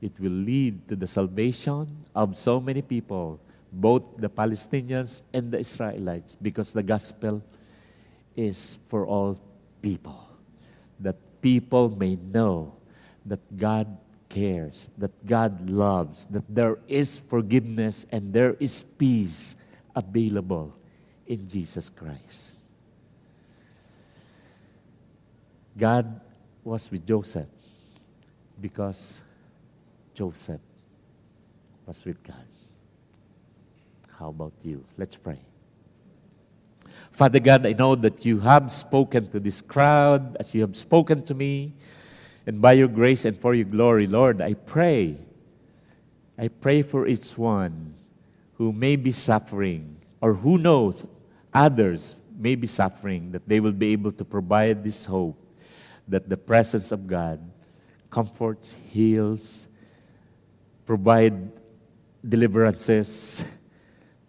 [0.00, 1.84] It will lead to the salvation
[2.14, 3.40] of so many people,
[3.72, 7.42] both the Palestinians and the Israelites, because the gospel
[8.36, 9.38] is for all
[9.82, 10.28] people.
[11.00, 12.74] That people may know
[13.26, 19.56] that God cares, that God loves, that there is forgiveness and there is peace
[19.96, 20.74] available
[21.26, 22.56] in Jesus Christ.
[25.76, 26.20] God
[26.68, 27.48] was with Joseph
[28.60, 29.20] because
[30.14, 30.60] Joseph
[31.86, 32.44] was with God.
[34.18, 34.84] How about you?
[34.98, 35.38] Let's pray.
[37.10, 41.22] Father God, I know that you have spoken to this crowd as you have spoken
[41.22, 41.72] to me.
[42.46, 45.16] And by your grace and for your glory, Lord, I pray.
[46.38, 47.94] I pray for each one
[48.54, 51.06] who may be suffering, or who knows
[51.54, 55.36] others may be suffering, that they will be able to provide this hope
[56.08, 57.38] that the presence of God
[58.10, 59.68] comforts, heals,
[60.86, 61.52] provide
[62.26, 63.44] deliverances.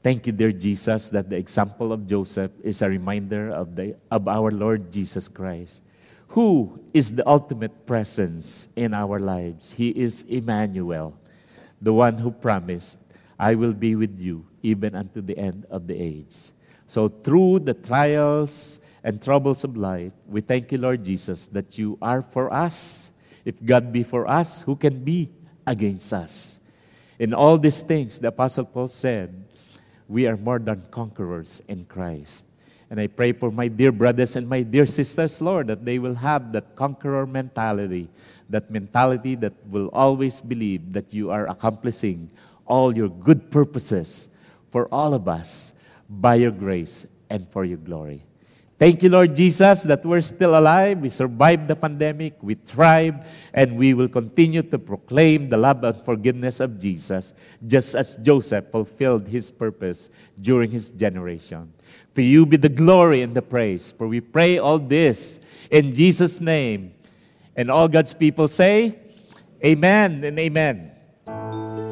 [0.04, 4.28] Thank you, dear Jesus, that the example of Joseph is a reminder of, the, of
[4.28, 5.82] our Lord Jesus Christ,
[6.30, 9.74] who is the ultimate presence in our lives.
[9.74, 11.18] He is Emmanuel,
[11.82, 13.00] the one who promised,
[13.40, 16.52] I will be with you even unto the end of the age.
[16.88, 21.98] So, through the trials and troubles of life, we thank you, Lord Jesus, that you
[22.02, 23.12] are for us.
[23.46, 25.32] If God be for us, who can be
[25.66, 26.60] against us?
[27.18, 29.46] In all these things, the Apostle Paul said,
[30.08, 32.46] we are more than conquerors in Christ.
[32.90, 36.16] And I pray for my dear brothers and my dear sisters, Lord, that they will
[36.16, 38.10] have that conqueror mentality,
[38.50, 42.32] that mentality that will always believe that you are accomplishing
[42.66, 44.30] all your good purposes
[44.72, 45.74] for all of us
[46.10, 48.24] by your grace and for your glory.
[48.80, 51.00] Thank you, Lord Jesus, that we're still alive.
[51.00, 52.42] We survived the pandemic.
[52.42, 57.34] We thrived, and we will continue to proclaim the love and forgiveness of Jesus,
[57.68, 60.10] just as Joseph fulfilled his purpose
[60.40, 61.74] during his generation.
[62.16, 63.92] To you be the glory and the praise.
[63.92, 66.94] For we pray all this in Jesus' name.
[67.58, 68.96] And all God's people say,
[69.62, 71.89] Amen and Amen.